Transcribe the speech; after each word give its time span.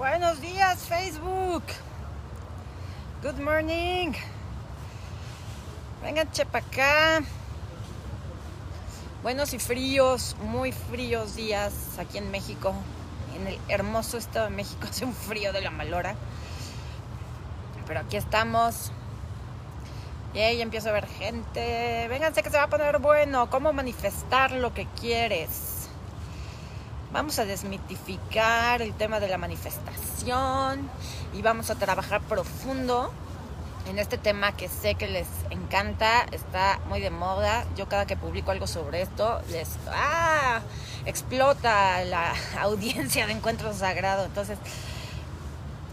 Buenos 0.00 0.40
días, 0.40 0.78
Facebook. 0.88 1.62
Good 3.22 3.38
morning. 3.38 4.12
Vengan, 6.02 6.32
chepa 6.32 6.60
acá. 6.60 7.20
Buenos 9.22 9.52
y 9.52 9.58
fríos, 9.58 10.36
muy 10.42 10.72
fríos 10.72 11.36
días 11.36 11.98
aquí 11.98 12.16
en 12.16 12.30
México. 12.30 12.72
En 13.36 13.46
el 13.46 13.58
hermoso 13.68 14.16
estado 14.16 14.46
de 14.46 14.56
México 14.56 14.86
hace 14.88 15.04
un 15.04 15.12
frío 15.12 15.52
de 15.52 15.60
la 15.60 15.70
malora. 15.70 16.14
Pero 17.86 18.00
aquí 18.00 18.16
estamos. 18.16 18.92
Y 20.32 20.38
ahí 20.38 20.62
empiezo 20.62 20.88
a 20.88 20.92
ver 20.92 21.08
gente. 21.08 22.08
Vénganse 22.08 22.42
que 22.42 22.48
se 22.48 22.56
va 22.56 22.62
a 22.62 22.70
poner 22.70 23.00
bueno. 23.00 23.50
¿Cómo 23.50 23.74
manifestar 23.74 24.52
lo 24.52 24.72
que 24.72 24.86
quieres? 24.98 25.69
Vamos 27.12 27.40
a 27.40 27.44
desmitificar 27.44 28.82
el 28.82 28.94
tema 28.94 29.18
de 29.18 29.26
la 29.26 29.36
manifestación 29.36 30.88
y 31.34 31.42
vamos 31.42 31.68
a 31.70 31.74
trabajar 31.74 32.20
profundo 32.20 33.10
en 33.88 33.98
este 33.98 34.16
tema 34.16 34.52
que 34.52 34.68
sé 34.68 34.94
que 34.94 35.08
les 35.08 35.26
encanta, 35.50 36.24
está 36.30 36.78
muy 36.88 37.00
de 37.00 37.10
moda. 37.10 37.64
Yo 37.76 37.88
cada 37.88 38.06
que 38.06 38.16
publico 38.16 38.52
algo 38.52 38.68
sobre 38.68 39.02
esto, 39.02 39.42
les 39.50 39.70
¡ah! 39.88 40.60
explota 41.04 42.04
la 42.04 42.32
audiencia 42.60 43.26
de 43.26 43.32
Encuentro 43.32 43.74
Sagrado. 43.74 44.24
Entonces, 44.24 44.56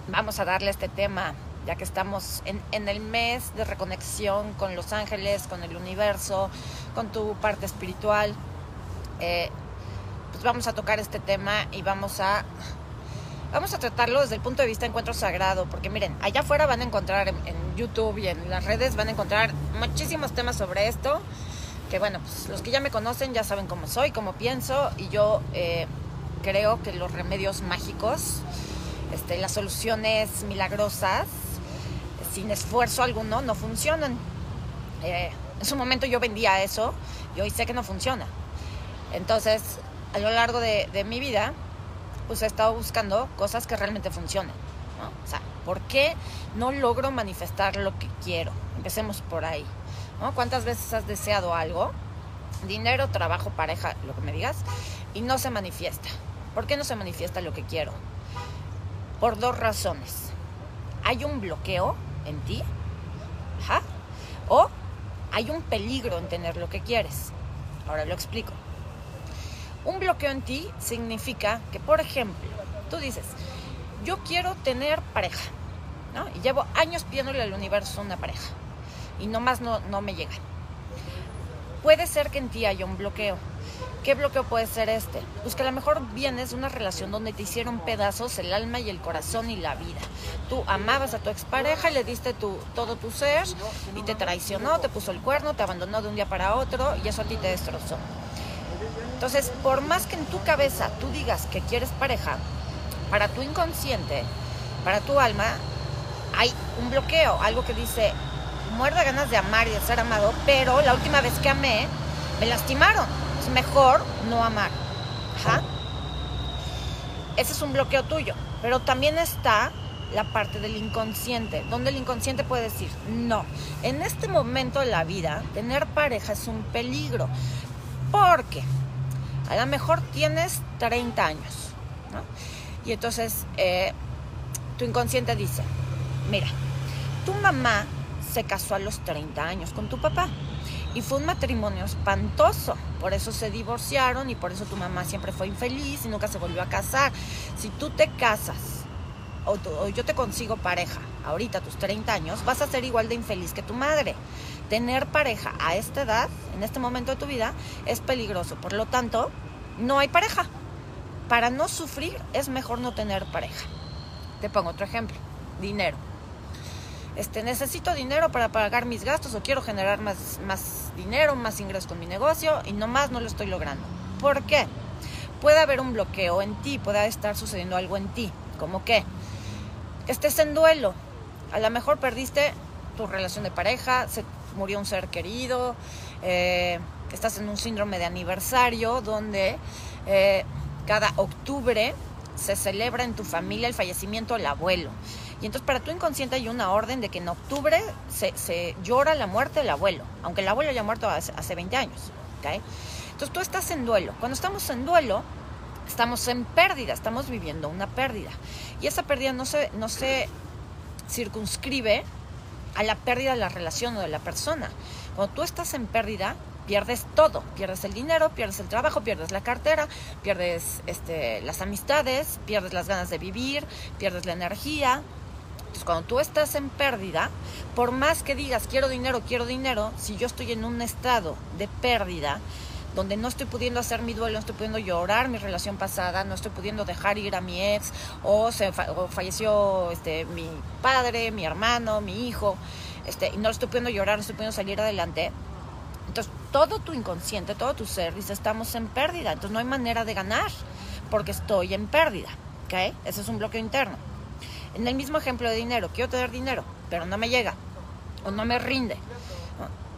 vamos 0.09 0.39
a 0.39 0.45
darle 0.45 0.70
este 0.70 0.88
tema, 0.88 1.34
ya 1.66 1.75
que 1.75 1.84
estamos 1.84 2.44
en, 2.45 2.88
el 2.88 2.99
mes 2.99 3.55
de 3.55 3.63
reconexión 3.63 4.53
con 4.53 4.75
los 4.75 4.94
ángeles, 4.94 5.47
con 5.47 5.63
el 5.63 5.75
universo, 5.77 6.52
con 6.94 7.11
tu 7.11 7.34
parte 7.38 7.66
espiritual. 7.66 8.36
Eh, 9.20 9.49
pues 10.38 10.44
vamos 10.44 10.68
a 10.68 10.73
tocar 10.73 11.00
este 11.00 11.20
tema 11.20 11.66
y 11.72 11.82
vamos 11.82 12.20
a 12.20 12.45
vamos 13.52 13.73
a 13.73 13.80
tratarlo 13.80 14.22
desde 14.22 14.36
el 14.36 14.41
punto 14.41 14.62
de 14.62 14.68
vista 14.68 14.82
de 14.82 14.90
encuentro 14.90 15.16
sagrado, 15.16 15.66
porque 15.66 15.89
miren, 15.89 16.16
allá 16.22 16.42
afuera 16.42 16.67
van 16.67 16.81
a 16.81 16.84
encontrar 16.84 17.28
en, 17.30 17.36
YouTube 17.75 18.20
y 18.20 18.28
en 18.28 18.48
las 18.50 18.66
redes 18.66 18.95
van 18.95 19.08
a 19.08 19.11
encontrar 19.11 19.52
muchísimos 19.80 20.34
temas 20.34 20.56
sobre 20.56 20.88
esto, 20.88 21.22
que 21.89 21.98
bueno, 21.98 22.20
pues 22.20 22.50
los 22.50 22.61
que 22.61 22.70
ya 22.70 22.80
me 22.80 22.92
conocen 22.92 23.34
ya 23.34 23.44
saben 23.44 23.66
cómo 23.66 23.88
soy, 23.88 24.11
cómo 24.11 24.34
pienso, 24.34 24.92
y 24.98 25.09
yo 25.09 25.42
eh, 25.53 25.88
creo 26.44 26.81
que 26.83 26.94
los 26.94 27.11
remedios 27.11 27.61
mágicos, 27.64 28.42
este, 29.14 29.38
las 29.38 29.54
soluciones 29.54 30.44
milagrosas, 30.48 31.26
sin 32.31 32.52
esfuerzo 32.52 33.02
alguno, 33.02 33.42
no 33.42 33.56
funcionan. 33.56 34.17
Eh, 35.04 35.31
en 35.59 35.66
su 35.66 35.76
momento 35.76 36.06
yo 36.06 36.20
vendía 36.20 36.61
eso 36.61 36.94
y 37.36 37.42
hoy 37.42 37.50
sé 37.50 37.66
que 37.66 37.73
no 37.73 37.83
funciona. 37.83 38.26
Entonces, 39.14 39.80
a 40.18 40.20
lo 40.20 40.32
largo 40.32 40.60
de, 40.60 41.06
mi 41.06 41.20
vida, 41.20 41.54
pues 42.26 42.42
he 42.42 42.48
estado 42.48 42.73
buscando 42.73 43.30
cosas 43.38 43.68
que 43.68 43.76
realmente 43.76 44.10
funcionen. 44.10 44.54
O 45.23 45.28
sea, 45.28 45.42
¿por 45.64 45.80
qué 45.82 46.16
no 46.56 46.72
logro 46.72 47.12
manifestar 47.12 47.76
lo 47.76 47.98
que 48.00 48.08
quiero? 48.23 48.52
Empecemos 48.78 49.22
por 49.22 49.45
ahí. 49.45 49.64
¿no? 50.20 50.34
¿Cuántas 50.34 50.66
veces 50.66 50.92
has 50.94 51.06
deseado 51.06 51.54
algo? 51.54 51.92
Dinero, 52.68 53.10
trabajo, 53.10 53.52
pareja, 53.52 53.95
lo 54.08 54.16
que 54.16 54.22
me 54.22 54.32
digas, 54.32 54.58
y 55.14 55.22
no 55.22 55.38
se 55.38 55.52
manifiesta. 55.52 56.10
¿Por 56.56 56.66
qué 56.66 56.78
no 56.78 56.84
se 56.84 56.95
manifiesta 56.95 57.42
lo 57.42 57.54
que 57.54 57.62
quiero? 57.62 57.92
Por 59.20 59.38
dos 59.38 59.56
razones. 59.56 60.32
Hay 61.04 61.26
un 61.26 61.42
bloqueo 61.42 61.95
en 62.26 62.40
ti, 62.42 62.64
o 64.50 64.68
hay 65.32 65.52
un 65.52 65.62
peligro 65.62 66.18
en 66.18 66.28
tener 66.28 66.58
lo 66.58 66.70
que 66.70 66.82
quieres. 66.82 67.32
Ahora 67.88 68.06
lo 68.06 68.16
explico. 68.16 68.52
Un 69.86 70.00
bloqueo 70.00 70.31
en 70.31 70.42
ti 70.42 70.70
significa 70.80 71.61
que, 71.72 71.80
por 71.80 72.02
ejemplo, 72.02 72.50
tú 72.89 72.97
dices, 72.97 73.25
yo 74.03 74.17
quiero 74.20 74.56
tener 74.64 75.02
pareja, 75.14 75.50
¿no? 76.14 76.28
Y 76.36 76.42
llevo 76.42 76.66
años 76.75 77.03
pidiéndole 77.03 77.42
al 77.42 77.53
universo 77.53 78.02
una 78.02 78.17
pareja 78.17 78.50
y 79.20 79.28
nomás 79.28 79.61
no, 79.61 79.80
no 79.89 80.02
me 80.02 80.15
llega. 80.15 80.36
Puede 81.83 82.08
ser 82.08 82.30
que 82.30 82.39
en 82.39 82.49
ti 82.49 82.65
haya 82.65 82.86
un 82.86 82.98
bloqueo. 82.98 83.38
¿Qué 84.04 84.15
bloqueo 84.15 84.43
puede 84.45 84.67
ser 84.67 84.88
este? 84.88 85.21
Pues 85.43 85.55
que 85.55 85.64
a 85.64 85.65
lo 85.65 85.71
mejor 85.73 86.02
vienes 86.14 86.52
de 86.52 86.55
una 86.55 86.70
relación 86.70 87.11
donde 87.11 87.33
te 87.33 87.44
hicieron 87.44 87.80
pedazos 87.80 88.39
el 88.39 88.54
alma 88.54 88.80
y 88.80 88.89
el 88.89 88.99
corazón 88.99 89.49
y 89.49 89.58
la 89.58 89.76
vida. 89.76 89.99
Tú 90.49 90.64
amabas 90.65 91.14
a 91.14 91.20
tu 91.20 91.30
expareja 91.30 91.92
y 91.92 91.94
le 91.94 92.05
diste 92.05 92.33
tu, 92.33 92.58
todo 92.73 92.95
tu 92.95 93.11
ser 93.11 93.45
y 93.95 94.04
te 94.04 94.15
traicionó, 94.15 94.80
te 94.80 94.88
puso 94.88 95.11
el 95.11 95.20
cuerno, 95.20 95.55
te 95.55 95.64
abandonó 95.64 96.02
de 96.02 96.08
un 96.08 96.15
día 96.15 96.26
para 96.26 96.55
otro 96.55 96.95
y 97.04 97.08
eso 97.08 97.21
a 97.21 97.26
ti 97.26 97.36
te 97.36 97.48
destrozó. 97.48 97.98
Entonces, 99.17 99.52
por 99.64 99.82
más 99.82 100.05
que 100.05 100.16
en 100.16 100.26
tu 100.28 100.39
cabeza 100.44 100.92
tú 101.00 101.10
digas 101.10 101.48
que 101.52 101.61
quieres 101.61 101.89
pareja, 101.98 102.38
para 103.10 103.28
tu 103.28 103.42
inconsciente, 103.42 104.23
para 104.83 105.00
tu 105.00 105.20
alma, 105.20 105.55
hay 106.38 106.54
un 106.80 106.92
bloqueo, 106.92 107.42
algo 107.42 107.66
que 107.66 107.73
dice, 107.73 108.14
muerda 108.73 109.04
ganas 109.04 109.32
de 109.32 109.38
amar 109.38 109.67
y 109.67 109.72
de 109.72 109.80
ser 109.80 110.00
amado, 110.00 110.32
pero 110.45 110.82
la 110.82 110.94
última 110.94 111.22
vez 111.22 111.33
que 111.39 111.50
amé, 111.50 111.88
me 112.39 112.45
lastimaron. 112.45 113.08
Es 113.42 113.50
mejor 113.50 114.06
no 114.30 114.44
amar. 114.44 114.70
Ese 117.38 117.54
es 117.54 117.61
un 117.64 117.73
bloqueo 117.73 118.04
tuyo. 118.04 118.36
Pero 118.61 118.82
también 118.82 119.17
está 119.17 119.72
la 120.14 120.26
parte 120.26 120.60
del 120.60 120.77
inconsciente, 120.77 121.66
donde 121.72 121.89
el 121.89 121.98
inconsciente 121.98 122.44
puede 122.44 122.64
decir, 122.64 122.89
no, 123.10 123.45
en 123.82 124.04
este 124.04 124.27
momento 124.27 124.80
de 124.80 124.86
la 124.86 125.04
vida, 125.06 125.42
tener 125.56 125.88
pareja 125.88 126.33
es 126.33 126.48
un 126.48 126.61
peligro. 126.72 127.27
¿Por 128.12 128.44
qué? 128.45 128.62
A 129.50 129.56
lo 129.56 129.65
mejor 129.65 130.01
tienes 130.13 130.62
30 130.80 131.25
años, 131.25 131.71
¿no? 132.12 132.21
Y 132.85 132.94
entonces 132.94 133.45
eh, 133.57 133.94
tu 134.77 134.85
inconsciente 134.85 135.35
dice, 135.35 135.63
mira, 136.30 136.47
tu 137.25 137.33
mamá 137.33 137.85
se 138.33 138.44
casó 138.44 138.75
a 138.75 138.80
los 138.80 139.00
30 139.00 139.44
años 139.44 139.74
con 139.74 139.89
tu 139.89 140.00
papá 140.00 140.27
y 140.94 141.01
fue 141.01 141.18
un 141.19 141.25
matrimonio 141.25 141.85
espantoso. 141.85 142.75
Por 143.00 143.13
eso 143.13 143.31
se 143.31 143.51
divorciaron 143.51 144.30
y 144.30 144.35
por 144.35 144.51
eso 144.51 144.65
tu 144.65 144.75
mamá 144.75 145.06
siempre 145.06 145.31
fue 145.31 145.47
infeliz 145.47 146.06
y 146.06 146.07
nunca 146.09 146.27
se 146.27 146.38
volvió 146.38 146.62
a 146.62 146.68
casar. 146.68 147.12
Si 147.57 147.69
tú 147.69 147.89
te 147.89 148.09
casas 148.09 148.57
o, 149.45 149.57
o, 149.79 149.88
yo 149.89 150.03
te 150.06 150.13
consigo 150.13 150.57
pareja 150.57 151.00
ahorita 151.25 151.59
a 151.59 151.62
tus 151.62 151.77
30 151.77 152.13
años, 152.13 152.45
vas 152.45 152.62
a 152.62 152.68
ser 152.68 152.83
igual 152.83 153.09
de 153.09 153.15
infeliz 153.15 153.53
que 153.53 153.62
tu 153.62 153.74
madre 153.74 154.15
tener 154.69 155.07
pareja 155.07 155.54
a 155.60 155.75
esta 155.75 156.01
edad, 156.01 156.30
en 156.56 156.63
este 156.63 156.80
momento 156.80 157.12
de 157.12 157.18
tu 157.18 157.25
vida, 157.25 157.54
es 157.86 158.00
peligroso. 158.00 158.56
Por 158.56 158.74
lo 158.74 158.86
tanto, 158.86 159.31
no 159.78 160.00
hay 160.00 160.07
pareja. 160.07 160.45
Para 161.30 161.50
no 161.50 161.68
sufrir 161.68 162.18
es 162.33 162.50
mejor 162.50 162.80
no 162.80 162.94
tener 162.94 163.25
pareja. 163.25 163.68
Te 164.42 164.50
pongo 164.50 164.69
otro 164.69 164.86
ejemplo, 164.86 165.18
dinero. 165.62 165.98
Este, 167.16 167.42
necesito 167.42 167.94
dinero 167.95 168.31
para 168.31 168.50
pagar 168.50 168.86
mis 168.86 169.04
gastos 169.04 169.33
o 169.33 169.42
quiero 169.42 169.63
generar 169.63 170.00
más, 170.00 170.39
más 170.45 170.92
dinero, 170.95 171.36
más 171.36 171.60
ingresos 171.60 171.88
con 171.88 172.00
mi 172.00 172.06
negocio 172.06 172.62
y 172.63 172.74
nomás 172.74 173.10
no 173.10 173.19
lo 173.19 173.25
estoy 173.25 173.48
logrando. 173.48 173.83
¿Por 174.22 174.44
qué? 174.44 174.68
Puede 175.42 175.60
haber 175.60 175.80
un 175.80 175.94
bloqueo 175.94 176.42
en 176.44 176.54
ti, 176.62 176.77
puede 176.77 177.07
estar 177.07 177.36
sucediendo 177.36 177.75
algo 177.75 177.98
en 177.98 178.07
ti, 178.10 178.31
como 178.60 178.86
que 178.86 179.04
estés 180.07 180.38
en 180.38 180.54
duelo. 180.54 180.94
A 181.51 181.60
lo 181.60 181.69
mejor 181.72 181.98
perdiste 181.98 182.54
tu 182.98 183.07
relación 183.07 183.44
de 183.44 183.51
pareja, 183.51 184.07
se 184.07 184.24
murió 184.57 184.80
un 184.80 184.86
ser 184.86 185.07
querido, 185.07 185.75
eh, 186.24 186.80
estás 187.12 187.38
en 187.38 187.48
un 187.48 187.57
síndrome 187.57 188.00
de 188.00 188.06
aniversario 188.06 189.01
donde 189.01 189.57
eh, 190.06 190.44
cada 190.86 191.13
octubre 191.16 191.94
se 192.36 192.56
celebra 192.56 193.04
en 193.04 193.13
tu 193.13 193.24
familia 193.24 193.68
el 193.68 193.74
fallecimiento 193.74 194.34
del 194.36 194.45
abuelo. 194.45 194.90
Y 195.42 195.45
entonces 195.45 195.66
para 195.66 195.80
tu 195.80 195.92
inconsciente 195.92 196.36
hay 196.36 196.50
una 196.50 196.72
orden 196.72 197.00
de 197.00 197.10
que 197.10 197.19
en 197.19 197.30
octubre 197.30 197.81
se, 198.10 198.75
llora 198.84 199.16
la 199.16 199.28
muerte 199.28 199.60
del 199.60 199.69
abuelo, 199.69 200.04
aunque 200.24 200.42
el 200.42 200.48
abuelo 200.48 200.72
haya 200.72 200.84
muerto 200.84 201.07
hace, 201.10 201.31
hace 201.36 201.56
20 201.56 201.78
años. 201.78 202.12
Entonces 203.12 203.34
tú 203.34 203.39
estás 203.39 203.72
en 203.72 203.86
duelo. 203.86 204.13
Cuando 204.19 204.36
estamos 204.36 204.69
en 204.69 204.86
duelo, 204.86 205.24
estamos 205.88 206.28
en 206.28 206.45
pérdida, 206.45 206.94
estamos 206.94 207.30
viviendo 207.30 207.69
una 207.69 207.88
pérdida. 207.88 208.30
Y 208.81 208.88
esa 208.88 209.03
pérdida 209.03 209.33
no 209.33 209.45
se, 209.45 209.69
no 209.71 209.89
se 209.89 210.30
circunscribe 211.10 212.03
a 212.77 212.83
la 212.83 212.95
pérdida 212.95 213.31
de 213.31 213.38
la 213.39 213.50
relación 213.50 213.97
o 213.97 214.01
de 214.01 214.07
la 214.07 214.19
persona. 214.19 214.69
Cuando 215.15 215.33
tú 215.33 215.44
estás 215.44 215.74
en 215.74 215.88
pérdida, 215.88 216.35
pierdes 216.68 217.06
todo, 217.15 217.41
pierdes 217.56 217.83
el 217.85 217.94
dinero, 217.94 218.29
pierdes 218.29 218.59
el 218.59 218.68
trabajo, 218.68 219.01
pierdes 219.01 219.31
la 219.31 219.41
cartera, 219.41 219.88
pierdes 220.21 220.81
este, 220.85 221.41
las 221.41 221.62
amistades, 221.62 222.39
pierdes 222.45 222.74
las 222.74 222.88
ganas 222.88 223.09
de 223.09 223.18
vivir, 223.18 223.65
pierdes 223.97 224.25
la 224.25 224.33
energía. 224.33 225.01
Entonces, 225.59 225.83
cuando 225.83 226.03
tú 226.03 226.19
estás 226.19 226.56
en 226.56 226.69
pérdida, 226.69 227.31
por 227.75 227.91
más 227.91 228.21
que 228.21 228.35
digas 228.35 228.68
quiero 228.69 228.89
dinero, 228.89 229.21
quiero 229.27 229.45
dinero, 229.45 229.91
si 229.97 230.18
yo 230.18 230.27
estoy 230.27 230.51
en 230.51 230.63
un 230.63 230.81
estado 230.81 231.35
de 231.57 231.68
pérdida, 231.68 232.39
donde 232.97 233.15
no 233.15 233.27
estoy 233.27 233.45
pudiendo 233.45 233.79
hacer 233.79 234.01
mi 234.01 234.15
duelo, 234.15 234.33
no 234.33 234.39
estoy 234.39 234.55
pudiendo 234.55 234.79
llorar 234.79 235.29
mi 235.29 235.38
relación 235.38 235.77
pasada, 235.77 236.23
no 236.23 236.33
estoy 236.33 236.49
pudiendo 236.49 236.83
dejar 236.83 237.19
ir 237.19 237.35
a 237.35 237.41
mi 237.41 237.61
ex, 237.61 237.94
o, 238.23 238.51
se 238.51 238.71
falleció 238.71 239.91
este, 239.91 240.25
mi 240.25 240.49
padre, 240.81 241.29
mi 241.29 241.45
hermano, 241.45 242.01
mi 242.01 242.27
hijo, 242.27 242.57
este, 243.05 243.27
y 243.27 243.38
no 243.38 243.49
estoy 243.49 243.67
pudiendo 243.67 243.91
llorar, 243.91 244.17
no 244.17 244.21
estoy 244.21 244.35
pudiendo 244.35 244.55
salir 244.55 244.81
adelante. 244.81 245.31
Entonces, 246.07 246.33
todo 246.51 246.79
tu 246.79 246.91
inconsciente, 246.91 247.53
todo 247.53 247.75
tu 247.75 247.85
ser 247.85 248.15
dice, 248.15 248.33
estamos 248.33 248.73
en 248.73 248.88
pérdida, 248.88 249.31
entonces 249.31 249.51
no 249.51 249.59
hay 249.59 249.65
manera 249.65 250.03
de 250.03 250.15
ganar, 250.15 250.50
porque 251.11 251.29
estoy 251.29 251.75
en 251.75 251.85
pérdida. 251.85 252.29
¿Ok? 252.65 252.95
Ese 253.05 253.21
es 253.21 253.27
un 253.27 253.38
bloqueo 253.38 253.61
interno. 253.61 253.95
En 254.73 254.88
el 254.88 254.95
mismo 254.95 255.19
ejemplo 255.19 255.47
de 255.47 255.55
dinero, 255.55 255.91
quiero 255.93 256.09
tener 256.09 256.31
dinero, 256.31 256.63
pero 256.89 257.05
no 257.05 257.19
me 257.19 257.29
llega 257.29 257.53
o 258.25 258.31
no 258.31 258.43
me 258.43 258.57
rinde. 258.57 258.97